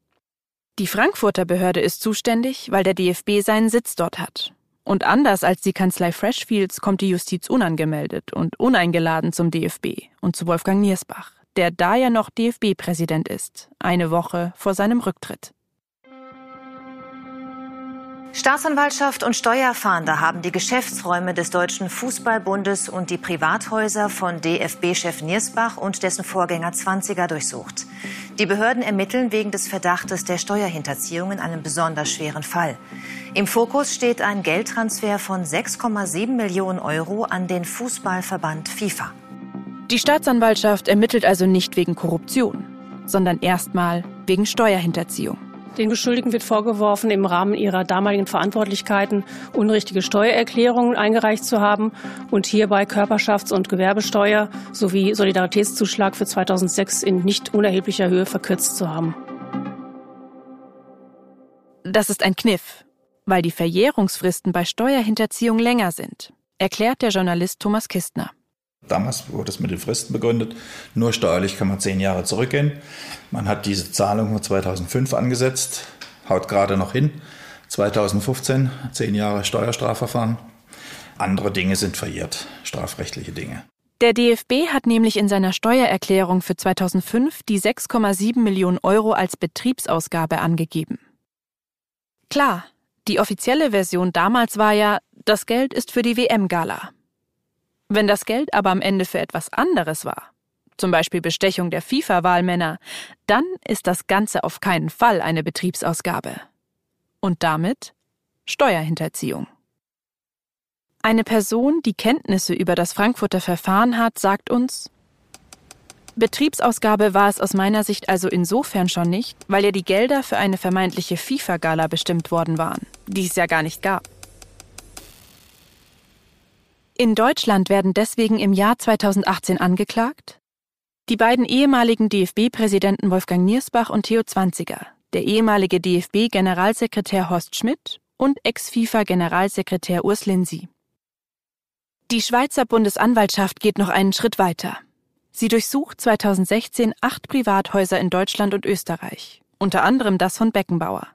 [0.79, 4.53] Die Frankfurter Behörde ist zuständig, weil der DFB seinen Sitz dort hat
[4.87, 10.35] und anders als die Kanzlei Freshfields kommt die Justiz unangemeldet und uneingeladen zum DFB und
[10.35, 15.51] zu Wolfgang Niersbach, der da ja noch DFB-Präsident ist, eine Woche vor seinem Rücktritt.
[18.37, 25.77] Staatsanwaltschaft und Steuerfahnder haben die Geschäftsräume des Deutschen Fußballbundes und die Privathäuser von DFB-Chef Niersbach
[25.77, 27.87] und dessen Vorgänger Zwanziger durchsucht.
[28.37, 32.77] Die Behörden ermitteln wegen des Verdachtes der Steuerhinterziehung in einem besonders schweren Fall.
[33.33, 39.11] Im Fokus steht ein Geldtransfer von 6,7 Millionen Euro an den Fußballverband FIFA.
[39.91, 42.65] Die Staatsanwaltschaft ermittelt also nicht wegen Korruption,
[43.05, 45.37] sondern erstmal wegen Steuerhinterziehung.
[45.77, 51.91] Den Beschuldigten wird vorgeworfen, im Rahmen ihrer damaligen Verantwortlichkeiten unrichtige Steuererklärungen eingereicht zu haben
[52.31, 58.89] und hierbei Körperschafts- und Gewerbesteuer sowie Solidaritätszuschlag für 2006 in nicht unerheblicher Höhe verkürzt zu
[58.89, 59.15] haben.
[61.83, 62.83] Das ist ein Kniff,
[63.27, 68.31] weil die Verjährungsfristen bei Steuerhinterziehung länger sind, erklärt der Journalist Thomas Kistner.
[68.87, 70.55] Damals wurde es mit den Fristen begründet.
[70.95, 72.79] Nur steuerlich kann man zehn Jahre zurückgehen.
[73.31, 75.85] Man hat diese Zahlung von 2005 angesetzt,
[76.29, 77.21] haut gerade noch hin.
[77.67, 80.37] 2015 zehn Jahre Steuerstrafverfahren.
[81.17, 83.63] Andere Dinge sind verjährt, strafrechtliche Dinge.
[83.99, 90.37] Der DFB hat nämlich in seiner Steuererklärung für 2005 die 6,7 Millionen Euro als Betriebsausgabe
[90.37, 90.99] angegeben.
[92.29, 92.65] Klar,
[93.07, 96.91] die offizielle Version damals war ja, das Geld ist für die WM-Gala.
[97.89, 100.31] Wenn das Geld aber am Ende für etwas anderes war,
[100.77, 102.77] zum Beispiel Bestechung der FIFA-Wahlmänner,
[103.25, 106.39] dann ist das Ganze auf keinen Fall eine Betriebsausgabe.
[107.19, 107.93] Und damit
[108.45, 109.47] Steuerhinterziehung.
[111.01, 114.89] Eine Person, die Kenntnisse über das Frankfurter Verfahren hat, sagt uns,
[116.17, 120.37] Betriebsausgabe war es aus meiner Sicht also insofern schon nicht, weil ja die Gelder für
[120.37, 124.07] eine vermeintliche FIFA-Gala bestimmt worden waren, die es ja gar nicht gab.
[126.97, 130.39] In Deutschland werden deswegen im Jahr 2018 angeklagt
[131.09, 138.39] die beiden ehemaligen DFB-Präsidenten Wolfgang Niersbach und Theo Zwanziger, der ehemalige DFB-Generalsekretär Horst Schmidt und
[138.43, 140.67] Ex-FIFA-Generalsekretär Urs Linsi.
[142.11, 144.79] Die Schweizer Bundesanwaltschaft geht noch einen Schritt weiter.
[145.39, 151.05] Sie durchsucht 2016 acht Privathäuser in Deutschland und Österreich, unter anderem das von Beckenbauer,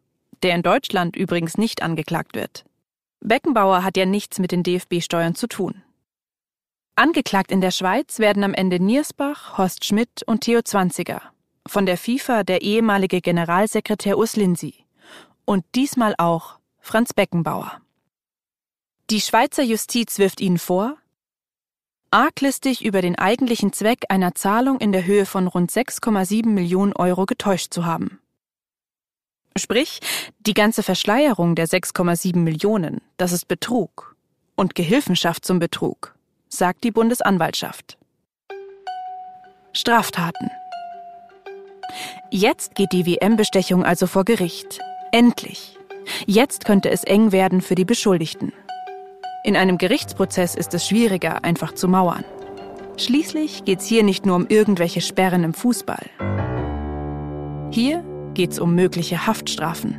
[0.45, 2.65] der in Deutschland übrigens nicht angeklagt wird.
[3.19, 5.83] Beckenbauer hat ja nichts mit den DFB-Steuern zu tun.
[6.95, 11.21] Angeklagt in der Schweiz werden am Ende Niersbach, Horst Schmidt und Theo Zwanziger.
[11.67, 14.85] Von der FIFA der ehemalige Generalsekretär Urs Linsi.
[15.45, 17.81] Und diesmal auch Franz Beckenbauer.
[19.11, 20.97] Die Schweizer Justiz wirft ihnen vor,
[22.13, 27.27] arglistig über den eigentlichen Zweck einer Zahlung in der Höhe von rund 6,7 Millionen Euro
[27.27, 28.21] getäuscht zu haben.
[29.57, 30.01] Sprich,
[30.39, 34.17] die ganze Verschleierung der 6,7 Millionen, das ist Betrug
[34.55, 36.15] und Gehilfenschaft zum Betrug,
[36.49, 37.99] sagt die Bundesanwaltschaft.
[39.73, 40.51] Straftaten.
[42.31, 44.81] Jetzt geht die WM-Bestechung also vor Gericht.
[45.13, 45.79] Endlich.
[46.27, 48.53] Jetzt könnte es eng werden für die Beschuldigten.
[49.45, 52.25] In einem Gerichtsprozess ist es schwieriger, einfach zu mauern.
[52.97, 56.09] Schließlich geht es hier nicht nur um irgendwelche Sperren im Fußball.
[57.73, 59.99] Hier geht es um mögliche Haftstrafen.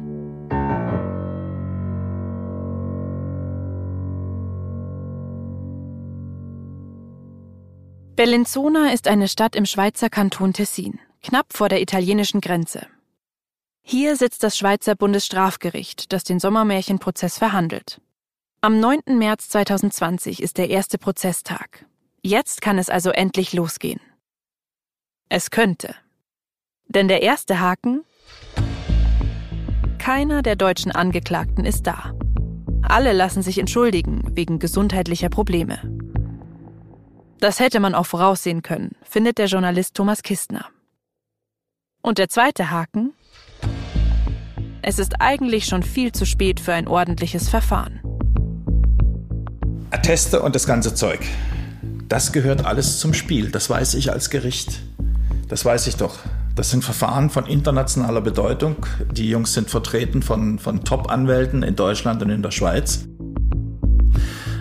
[8.15, 12.87] Bellinzona ist eine Stadt im Schweizer Kanton Tessin, knapp vor der italienischen Grenze.
[13.81, 17.99] Hier sitzt das Schweizer Bundesstrafgericht, das den Sommermärchenprozess verhandelt.
[18.65, 19.17] Am 9.
[19.17, 21.85] März 2020 ist der erste Prozesstag.
[22.21, 23.99] Jetzt kann es also endlich losgehen.
[25.27, 25.93] Es könnte.
[26.87, 28.05] Denn der erste Haken?
[29.97, 32.13] Keiner der deutschen Angeklagten ist da.
[32.83, 35.81] Alle lassen sich entschuldigen wegen gesundheitlicher Probleme.
[37.41, 40.69] Das hätte man auch voraussehen können, findet der Journalist Thomas Kistner.
[42.01, 43.11] Und der zweite Haken?
[44.81, 47.99] Es ist eigentlich schon viel zu spät für ein ordentliches Verfahren.
[49.93, 51.19] Atteste und das ganze Zeug.
[52.09, 53.51] Das gehört alles zum Spiel.
[53.51, 54.79] Das weiß ich als Gericht.
[55.49, 56.17] Das weiß ich doch.
[56.55, 58.87] Das sind Verfahren von internationaler Bedeutung.
[59.11, 63.05] Die Jungs sind vertreten von, von Top-Anwälten in Deutschland und in der Schweiz.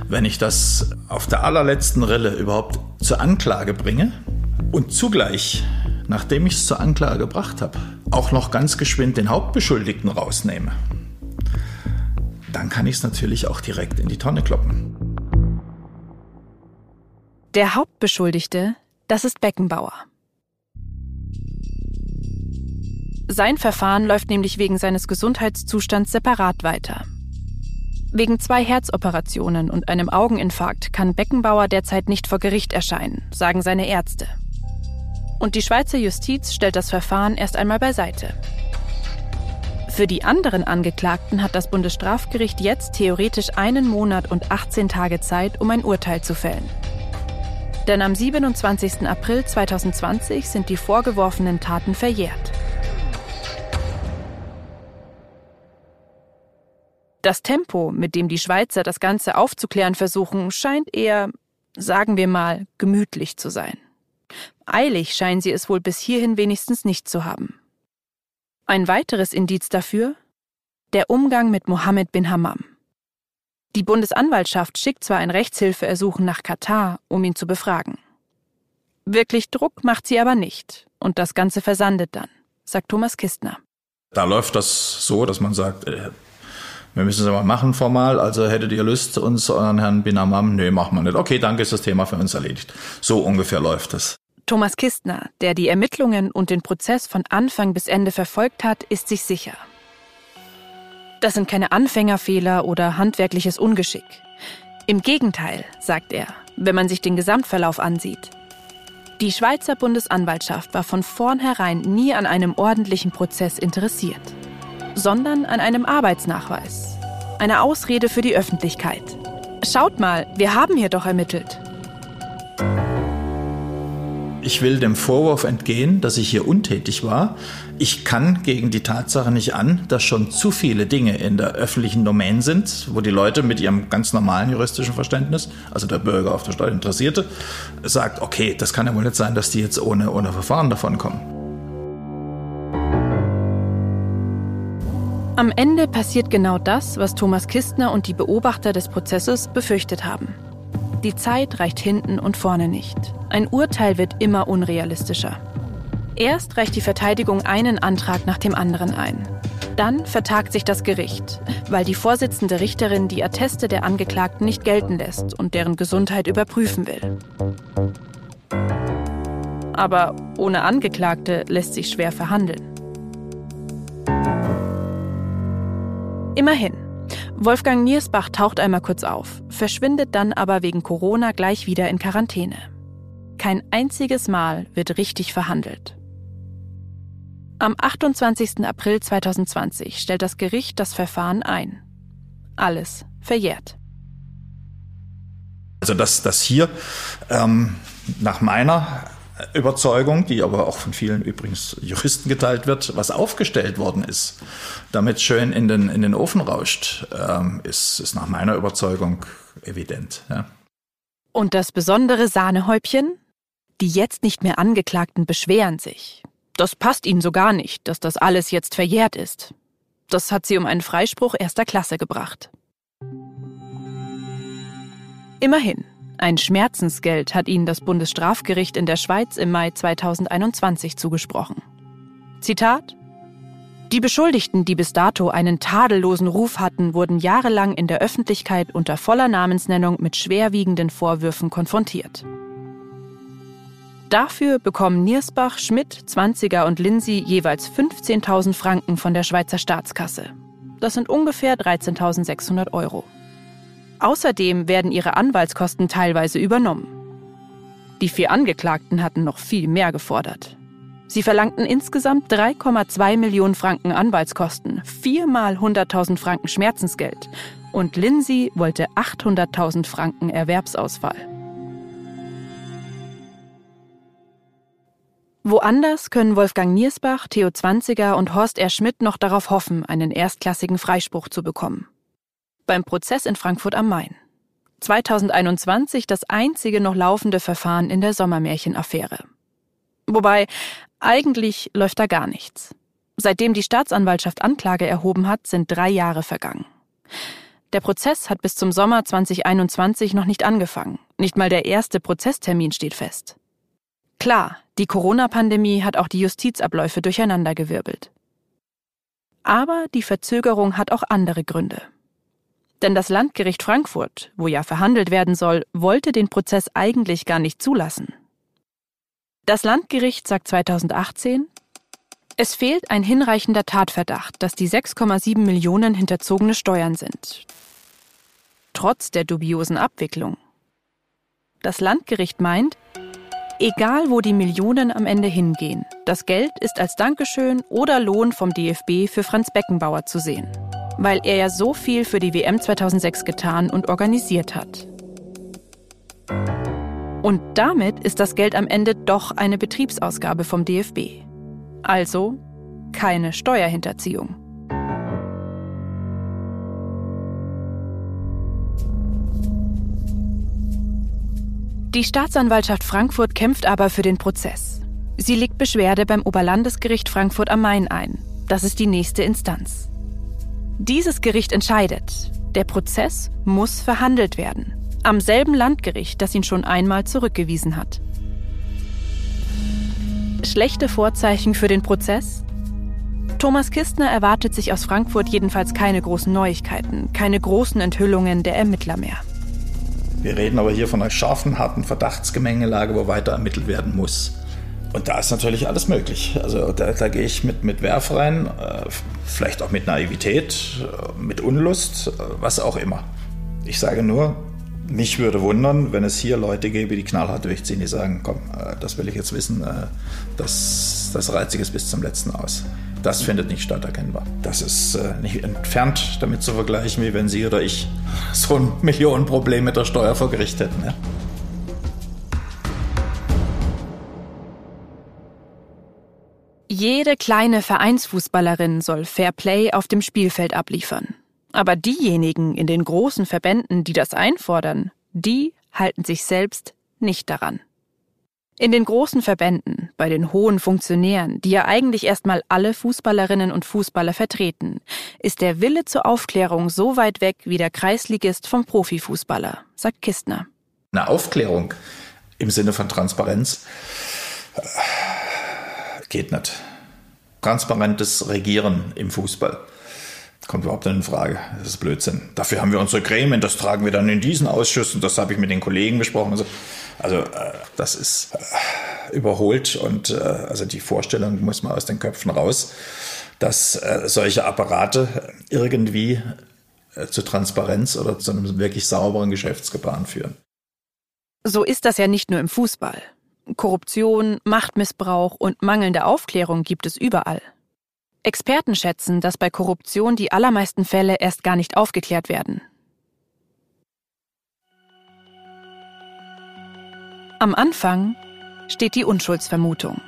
[0.07, 4.13] Wenn ich das auf der allerletzten Rille überhaupt zur Anklage bringe
[4.71, 5.65] und zugleich,
[6.09, 7.79] nachdem ich es zur Anklage gebracht habe,
[8.11, 10.73] auch noch ganz geschwind den Hauptbeschuldigten rausnehme,
[12.53, 14.97] dann kann ich es natürlich auch direkt in die Tonne kloppen.
[17.55, 18.77] Der Hauptbeschuldigte,
[19.09, 19.93] das ist Beckenbauer.
[23.29, 27.05] Sein Verfahren läuft nämlich wegen seines Gesundheitszustands separat weiter.
[28.13, 33.89] Wegen zwei Herzoperationen und einem Augeninfarkt kann Beckenbauer derzeit nicht vor Gericht erscheinen, sagen seine
[33.89, 34.27] Ärzte.
[35.39, 38.35] Und die Schweizer Justiz stellt das Verfahren erst einmal beiseite.
[39.95, 45.61] Für die anderen Angeklagten hat das Bundesstrafgericht jetzt theoretisch einen Monat und 18 Tage Zeit,
[45.61, 46.67] um ein Urteil zu fällen.
[47.87, 49.07] Denn am 27.
[49.07, 52.53] April 2020 sind die vorgeworfenen Taten verjährt.
[57.21, 61.29] Das Tempo, mit dem die Schweizer das Ganze aufzuklären versuchen, scheint eher,
[61.77, 63.77] sagen wir mal, gemütlich zu sein.
[64.65, 67.62] Eilig scheinen sie es wohl bis hierhin wenigstens nicht zu haben.
[68.67, 70.15] Ein weiteres Indiz dafür?
[70.93, 72.65] Der Umgang mit Mohammed bin Hammam.
[73.75, 77.99] Die Bundesanwaltschaft schickt zwar ein Rechtshilfeersuchen nach Katar, um ihn zu befragen.
[79.05, 82.29] Wirklich Druck macht sie aber nicht, und das Ganze versandet dann,
[82.65, 83.59] sagt Thomas Kistner.
[84.11, 86.11] Da läuft das so, dass man sagt, äh,
[86.95, 90.55] wir müssen es aber machen formal, also hättet ihr Lust, uns an Herrn Binamam?
[90.55, 91.17] Nee, machen wir nicht.
[91.17, 92.73] Okay, danke, ist das Thema für uns erledigt.
[93.01, 94.17] So ungefähr läuft es.
[94.47, 99.09] Thomas Kistner, der die Ermittlungen und den Prozess von Anfang bis Ende verfolgt hat, ist
[99.09, 99.57] sich sicher.
[101.21, 104.05] Das sind keine Anfängerfehler oder handwerkliches Ungeschick.
[104.87, 106.27] Im Gegenteil, sagt er,
[106.57, 108.31] wenn man sich den Gesamtverlauf ansieht.
[109.21, 114.21] Die Schweizer Bundesanwaltschaft war von vornherein nie an einem ordentlichen Prozess interessiert
[114.95, 116.99] sondern an einem Arbeitsnachweis.
[117.39, 119.03] Eine Ausrede für die Öffentlichkeit.
[119.65, 121.61] Schaut mal, wir haben hier doch ermittelt.
[124.45, 127.37] Ich will dem Vorwurf entgehen, dass ich hier untätig war.
[127.79, 132.05] Ich kann gegen die Tatsache nicht an, dass schon zu viele Dinge in der öffentlichen
[132.05, 136.43] Domain sind, wo die Leute mit ihrem ganz normalen juristischen Verständnis, also der Bürger auf
[136.43, 137.25] der Steuer Interessierte,
[137.85, 140.99] sagt, okay, das kann ja wohl nicht sein, dass die jetzt ohne, ohne Verfahren davon
[140.99, 141.21] kommen.
[145.37, 150.35] Am Ende passiert genau das, was Thomas Kistner und die Beobachter des Prozesses befürchtet haben.
[151.03, 152.97] Die Zeit reicht hinten und vorne nicht.
[153.29, 155.41] Ein Urteil wird immer unrealistischer.
[156.15, 159.27] Erst reicht die Verteidigung einen Antrag nach dem anderen ein.
[159.75, 164.99] Dann vertagt sich das Gericht, weil die Vorsitzende Richterin die Atteste der Angeklagten nicht gelten
[164.99, 167.19] lässt und deren Gesundheit überprüfen will.
[169.73, 172.63] Aber ohne Angeklagte lässt sich schwer verhandeln.
[176.37, 176.92] Immerhin.
[177.37, 182.57] Wolfgang Niersbach taucht einmal kurz auf, verschwindet dann aber wegen Corona gleich wieder in Quarantäne.
[183.39, 185.97] Kein einziges Mal wird richtig verhandelt.
[187.59, 188.65] Am 28.
[188.65, 191.83] April 2020 stellt das Gericht das Verfahren ein.
[192.57, 193.79] Alles verjährt.
[195.81, 196.69] Also dass das hier
[197.31, 197.77] ähm,
[198.21, 199.05] nach meiner
[199.55, 204.39] Überzeugung, die aber auch von vielen übrigens Juristen geteilt wird, was aufgestellt worden ist,
[204.93, 209.25] damit schön in den, in den Ofen rauscht, ähm, ist, ist nach meiner Überzeugung
[209.63, 210.23] evident.
[210.29, 210.47] Ja.
[211.33, 213.19] Und das besondere Sahnehäubchen?
[213.81, 216.23] Die jetzt nicht mehr Angeklagten beschweren sich.
[216.57, 219.55] Das passt ihnen so gar nicht, dass das alles jetzt verjährt ist.
[220.09, 222.51] Das hat sie um einen Freispruch erster Klasse gebracht.
[225.41, 225.85] Immerhin,
[226.19, 231.63] ein Schmerzensgeld hat ihnen das Bundesstrafgericht in der Schweiz im Mai 2021 zugesprochen.
[232.41, 232.97] Zitat
[233.91, 238.97] Die Beschuldigten, die bis dato einen tadellosen Ruf hatten, wurden jahrelang in der Öffentlichkeit unter
[238.97, 242.25] voller Namensnennung mit schwerwiegenden Vorwürfen konfrontiert.
[244.13, 250.31] Dafür bekommen Niersbach, Schmidt, Zwanziger und Lindsay jeweils 15.000 Franken von der Schweizer Staatskasse.
[250.81, 253.05] Das sind ungefähr 13.600 Euro.
[254.03, 256.89] Außerdem werden ihre Anwaltskosten teilweise übernommen.
[258.01, 260.57] Die vier Angeklagten hatten noch viel mehr gefordert.
[261.07, 267.31] Sie verlangten insgesamt 3,2 Millionen Franken Anwaltskosten, viermal 100.000 Franken Schmerzensgeld
[267.71, 271.29] und Lindsay wollte 800.000 Franken Erwerbsausfall.
[275.45, 278.69] Woanders können Wolfgang Niersbach, Theo Zwanziger und Horst R.
[278.71, 281.87] Schmidt noch darauf hoffen, einen erstklassigen Freispruch zu bekommen.
[282.67, 284.15] Beim Prozess in Frankfurt am Main.
[284.81, 289.25] 2021 das einzige noch laufende Verfahren in der Sommermärchenaffäre.
[290.07, 290.47] Wobei,
[291.01, 292.75] eigentlich läuft da gar nichts.
[293.17, 296.67] Seitdem die Staatsanwaltschaft Anklage erhoben hat, sind drei Jahre vergangen.
[297.73, 300.99] Der Prozess hat bis zum Sommer 2021 noch nicht angefangen.
[301.19, 303.37] Nicht mal der erste Prozesstermin steht fest.
[304.19, 308.11] Klar, die Corona-Pandemie hat auch die Justizabläufe durcheinandergewirbelt.
[309.43, 311.83] Aber die Verzögerung hat auch andere Gründe.
[312.83, 317.63] Denn das Landgericht Frankfurt, wo ja verhandelt werden soll, wollte den Prozess eigentlich gar nicht
[317.63, 318.13] zulassen.
[319.47, 321.47] Das Landgericht sagt 2018,
[322.37, 327.47] es fehlt ein hinreichender Tatverdacht, dass die 6,7 Millionen hinterzogene Steuern sind.
[328.73, 330.37] Trotz der dubiosen Abwicklung.
[331.63, 332.77] Das Landgericht meint,
[333.59, 338.53] Egal, wo die Millionen am Ende hingehen, das Geld ist als Dankeschön oder Lohn vom
[338.53, 340.51] DFB für Franz Beckenbauer zu sehen,
[340.99, 344.87] weil er ja so viel für die WM 2006 getan und organisiert hat.
[347.23, 351.23] Und damit ist das Geld am Ende doch eine Betriebsausgabe vom DFB.
[351.83, 352.39] Also
[352.93, 354.37] keine Steuerhinterziehung.
[361.95, 364.81] Die Staatsanwaltschaft Frankfurt kämpft aber für den Prozess.
[365.19, 368.19] Sie legt Beschwerde beim Oberlandesgericht Frankfurt am Main ein.
[368.49, 369.91] Das ist die nächste Instanz.
[370.89, 374.73] Dieses Gericht entscheidet, der Prozess muss verhandelt werden.
[375.05, 378.01] Am selben Landgericht, das ihn schon einmal zurückgewiesen hat.
[380.43, 382.43] Schlechte Vorzeichen für den Prozess?
[383.39, 388.97] Thomas Kistner erwartet sich aus Frankfurt jedenfalls keine großen Neuigkeiten, keine großen Enthüllungen der Ermittler
[388.97, 389.19] mehr.
[390.21, 394.42] Wir reden aber hier von einer scharfen, harten Verdachtsgemengelage, wo weiter ermittelt werden muss.
[394.93, 396.39] Und da ist natürlich alles möglich.
[396.43, 398.85] Also da, da gehe ich mit, mit Werf rein, äh,
[399.25, 403.05] vielleicht auch mit Naivität, äh, mit Unlust, äh, was auch immer.
[403.65, 404.37] Ich sage nur,
[404.89, 408.41] mich würde wundern, wenn es hier Leute gäbe, die knallhart durchziehen, die sagen, komm,
[408.81, 409.65] das will ich jetzt wissen,
[410.37, 412.65] das, das reizt sich jetzt bis zum letzten aus.
[413.03, 414.25] Das findet nicht statt, erkennbar.
[414.43, 417.89] Das ist nicht entfernt damit zu vergleichen, wie wenn Sie oder ich
[418.33, 420.85] so ein Millionenproblem mit der Steuer vor Gericht hätten.
[420.85, 420.93] Ja?
[426.73, 431.15] Jede kleine Vereinsfußballerin soll Fair Play auf dem Spielfeld abliefern.
[431.53, 437.61] Aber diejenigen in den großen Verbänden, die das einfordern, die halten sich selbst nicht daran.
[438.59, 443.67] In den großen Verbänden, bei den hohen Funktionären, die ja eigentlich erstmal alle Fußballerinnen und
[443.67, 444.81] Fußballer vertreten,
[445.19, 450.47] ist der Wille zur Aufklärung so weit weg wie der Kreisligist vom Profifußballer, sagt Kistner.
[450.93, 451.75] Eine Aufklärung
[452.39, 453.67] im Sinne von Transparenz
[456.13, 456.53] geht nicht.
[457.41, 459.59] Transparentes Regieren im Fußball
[460.47, 461.39] kommt überhaupt nicht in Frage.
[461.59, 462.31] Das ist Blödsinn.
[462.35, 465.39] Dafür haben wir unsere Gremien, das tragen wir dann in diesen Ausschüssen, das habe ich
[465.39, 466.33] mit den Kollegen besprochen.
[466.33, 466.45] Also
[466.99, 467.25] also
[467.77, 472.73] das ist äh, überholt und äh, also die Vorstellung muss mal aus den Köpfen raus,
[473.39, 473.73] dass
[474.05, 476.23] solche Apparate irgendwie
[477.11, 480.37] zu Transparenz oder zu einem wirklich sauberen Geschäftsgebaren führen.
[481.43, 483.03] So ist das ja nicht nur im Fußball.
[483.57, 487.43] Korruption, Machtmissbrauch und mangelnde Aufklärung gibt es überall.
[488.23, 492.63] Experten schätzen, dass bei Korruption die allermeisten Fälle erst gar nicht aufgeklärt werden.
[497.41, 498.15] Am Anfang
[498.69, 500.01] steht die Unschuldsvermutung.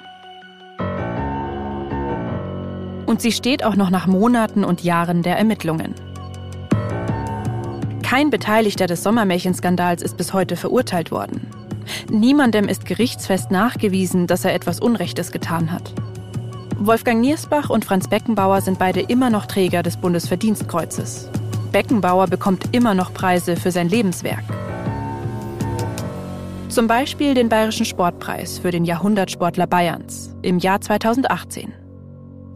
[3.07, 5.95] Und sie steht auch noch nach Monaten und Jahren der Ermittlungen.
[8.05, 11.51] Kein Beteiligter des Sommermärchenskandals ist bis heute verurteilt worden.
[12.11, 15.93] Niemandem ist gerichtsfest nachgewiesen, dass er etwas Unrechtes getan hat.
[16.79, 21.31] Wolfgang Niersbach und Franz Beckenbauer sind beide immer noch Träger des Bundesverdienstkreuzes.
[21.73, 24.45] Beckenbauer bekommt immer noch Preise für sein Lebenswerk.
[26.69, 31.73] Zum Beispiel den Bayerischen Sportpreis für den Jahrhundertsportler Bayerns im Jahr 2018.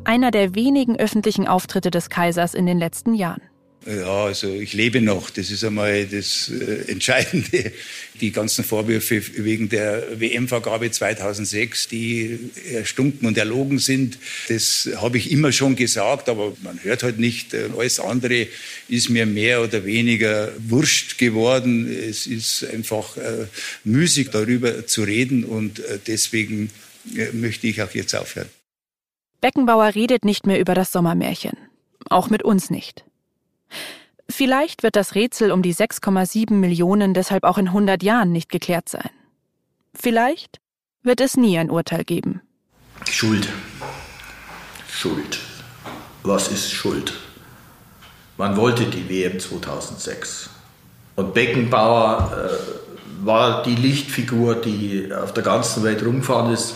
[0.05, 3.43] Einer der wenigen öffentlichen Auftritte des Kaisers in den letzten Jahren.
[3.89, 5.31] Ja, also ich lebe noch.
[5.31, 7.73] Das ist einmal das äh, Entscheidende.
[8.21, 14.19] Die ganzen Vorwürfe wegen der WM-Vergabe 2006, die erstunken und erlogen sind,
[14.49, 17.55] das habe ich immer schon gesagt, aber man hört halt nicht.
[17.55, 18.49] Alles andere
[18.89, 21.89] ist mir mehr oder weniger wurscht geworden.
[21.89, 23.47] Es ist einfach äh,
[23.85, 26.71] müßig, darüber zu reden und äh, deswegen
[27.33, 28.49] möchte ich auch jetzt aufhören.
[29.41, 31.57] Beckenbauer redet nicht mehr über das Sommermärchen.
[32.11, 33.05] Auch mit uns nicht.
[34.29, 38.89] Vielleicht wird das Rätsel um die 6,7 Millionen deshalb auch in 100 Jahren nicht geklärt
[38.89, 39.11] sein.
[39.95, 40.61] Vielleicht
[41.03, 42.43] wird es nie ein Urteil geben.
[43.09, 43.49] Schuld.
[44.89, 45.39] Schuld.
[46.23, 47.15] Was ist Schuld?
[48.37, 50.51] Man wollte die WM 2006.
[51.17, 56.75] Und Beckenbauer äh, war die Lichtfigur, die auf der ganzen Welt rumgefahren ist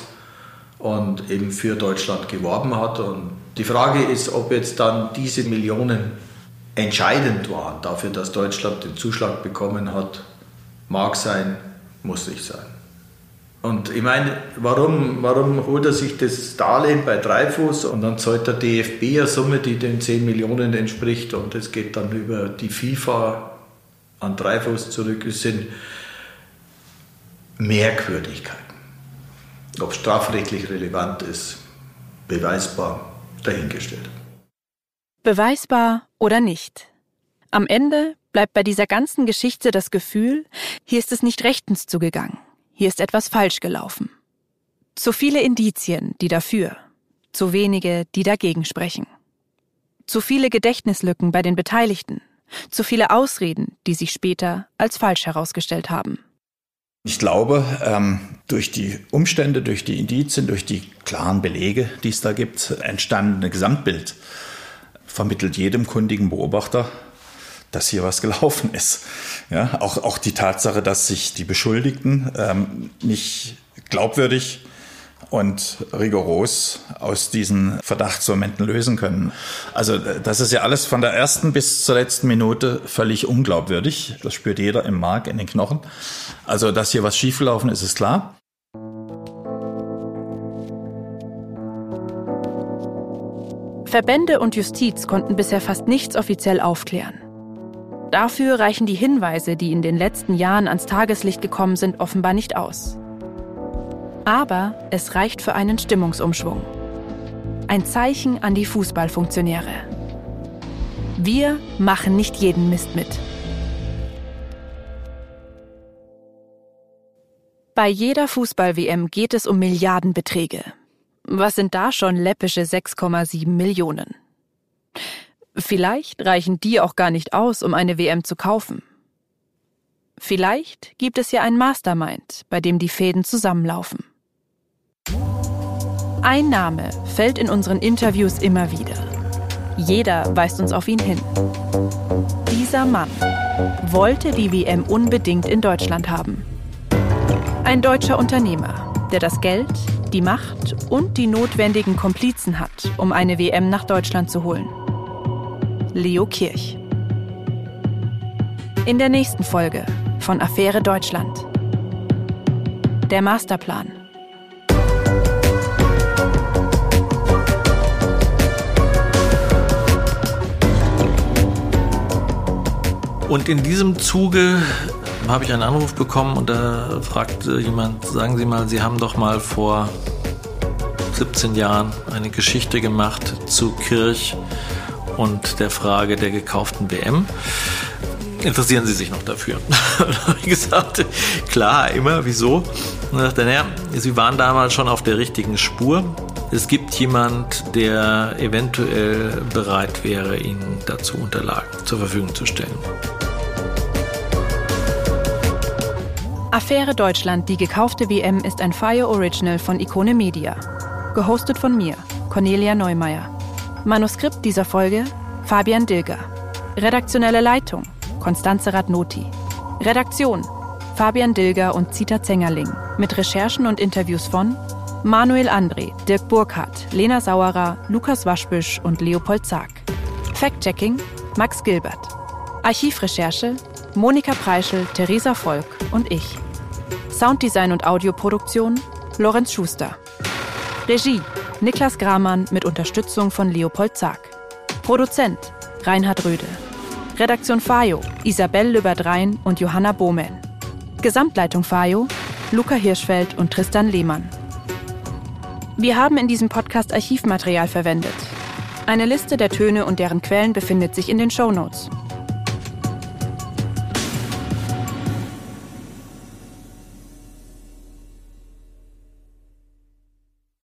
[0.78, 2.98] und eben für Deutschland geworben hat.
[2.98, 6.12] Und die Frage ist, ob jetzt dann diese Millionen
[6.74, 10.22] entscheidend waren dafür, dass Deutschland den Zuschlag bekommen hat,
[10.88, 11.56] mag sein,
[12.02, 12.66] muss nicht sein.
[13.62, 18.48] Und ich meine, warum, warum holt er sich das Darlehen bei Dreifuß und dann zahlt
[18.48, 22.68] der DFB eine Summe, die den 10 Millionen entspricht und es geht dann über die
[22.68, 23.52] FIFA
[24.18, 25.24] an Dreifuß zurück.
[25.26, 25.68] Es sind
[27.58, 28.58] Merkwürdigkeiten.
[29.80, 31.58] Ob strafrechtlich relevant ist,
[32.26, 33.12] beweisbar,
[33.44, 34.10] dahingestellt.
[35.22, 36.88] Beweisbar oder nicht.
[37.52, 40.46] Am Ende bleibt bei dieser ganzen Geschichte das Gefühl,
[40.84, 42.38] hier ist es nicht rechtens zugegangen,
[42.72, 44.10] hier ist etwas falsch gelaufen.
[44.96, 46.76] Zu viele Indizien, die dafür,
[47.30, 49.06] zu wenige, die dagegen sprechen.
[50.06, 52.20] Zu viele Gedächtnislücken bei den Beteiligten,
[52.70, 56.18] zu viele Ausreden, die sich später als falsch herausgestellt haben.
[57.04, 62.20] Ich glaube, ähm, durch die Umstände, durch die Indizien, durch die klaren Belege, die es
[62.20, 64.16] da gibt, entstand ein Gesamtbild
[65.12, 66.88] vermittelt jedem kundigen Beobachter,
[67.70, 69.04] dass hier was gelaufen ist.
[69.50, 73.56] Ja, auch, auch die Tatsache, dass sich die Beschuldigten ähm, nicht
[73.90, 74.60] glaubwürdig
[75.30, 79.32] und rigoros aus diesen Verdachtsmomenten lösen können.
[79.72, 84.16] Also das ist ja alles von der ersten bis zur letzten Minute völlig unglaubwürdig.
[84.22, 85.80] Das spürt jeder im Mark, in den Knochen.
[86.44, 88.36] Also dass hier was schiefgelaufen ist, ist klar.
[93.92, 97.20] Verbände und Justiz konnten bisher fast nichts offiziell aufklären.
[98.10, 102.56] Dafür reichen die Hinweise, die in den letzten Jahren ans Tageslicht gekommen sind, offenbar nicht
[102.56, 102.96] aus.
[104.24, 106.62] Aber es reicht für einen Stimmungsumschwung.
[107.68, 109.74] Ein Zeichen an die Fußballfunktionäre.
[111.18, 113.18] Wir machen nicht jeden Mist mit.
[117.74, 120.64] Bei jeder Fußball-WM geht es um Milliardenbeträge.
[121.24, 124.14] Was sind da schon läppische 6,7 Millionen?
[125.54, 128.82] Vielleicht reichen die auch gar nicht aus, um eine WM zu kaufen.
[130.18, 134.04] Vielleicht gibt es ja ein Mastermind, bei dem die Fäden zusammenlaufen.
[136.22, 138.94] Ein Name fällt in unseren Interviews immer wieder.
[139.76, 141.20] Jeder weist uns auf ihn hin.
[142.50, 143.10] Dieser Mann
[143.90, 146.44] wollte die WM unbedingt in Deutschland haben.
[147.64, 149.68] Ein deutscher Unternehmer, der das Geld,
[150.12, 154.66] die Macht und die notwendigen Komplizen hat, um eine WM nach Deutschland zu holen.
[155.92, 156.78] Leo Kirch.
[158.86, 159.84] In der nächsten Folge
[160.18, 161.46] von Affäre Deutschland.
[163.10, 163.92] Der Masterplan.
[173.28, 174.62] Und in diesem Zuge
[175.28, 179.16] habe ich einen Anruf bekommen und da fragte jemand, sagen Sie mal, Sie haben doch
[179.16, 179.88] mal vor
[181.14, 184.36] 17 Jahren eine Geschichte gemacht zu Kirch
[185.16, 187.26] und der Frage der gekauften WM.
[188.42, 189.60] Interessieren Sie sich noch dafür?
[189.98, 191.04] da habe ich gesagt,
[191.48, 192.64] klar, immer, wieso?
[193.12, 193.64] Und er dachte, naja,
[193.94, 196.04] Sie waren damals schon auf der richtigen Spur.
[196.50, 202.74] Es gibt jemand, der eventuell bereit wäre, Ihnen dazu Unterlagen zur Verfügung zu stellen.
[206.52, 210.54] Affäre Deutschland, die gekaufte WM ist ein Fire Original von Ikone Media.
[211.14, 211.94] Gehostet von mir,
[212.28, 213.30] Cornelia Neumeier.
[213.86, 215.04] Manuskript dieser Folge
[215.44, 216.18] Fabian Dilger.
[216.76, 217.84] Redaktionelle Leitung
[218.20, 219.24] Konstanze Radnoti.
[219.80, 220.44] Redaktion
[220.94, 222.68] Fabian Dilger und Zita Zengerling.
[222.98, 224.54] Mit Recherchen und Interviews von
[225.04, 229.70] Manuel André, Dirk Burkhardt, Lena Sauerer, Lukas Waschbüsch und Leopold Zag.
[230.34, 231.00] Fact-Checking
[231.38, 232.08] Max Gilbert.
[232.62, 233.56] Archivrecherche
[233.94, 236.36] Monika Preischel, Theresa Volk und ich.
[237.10, 238.80] Sounddesign und Audioproduktion
[239.18, 239.96] Lorenz Schuster.
[240.88, 241.20] Regie
[241.60, 244.18] Niklas Gramann mit Unterstützung von Leopold Zag.
[244.82, 245.38] Produzent
[245.84, 246.46] Reinhard Röde.
[247.18, 250.30] Redaktion Fayo, Isabelle Löberdrein und Johanna Bohmel.
[251.02, 252.08] Gesamtleitung Fayo,
[252.50, 254.28] Luca Hirschfeld und Tristan Lehmann.
[255.76, 258.14] Wir haben in diesem Podcast Archivmaterial verwendet.
[258.86, 261.88] Eine Liste der Töne und deren Quellen befindet sich in den Show Notes.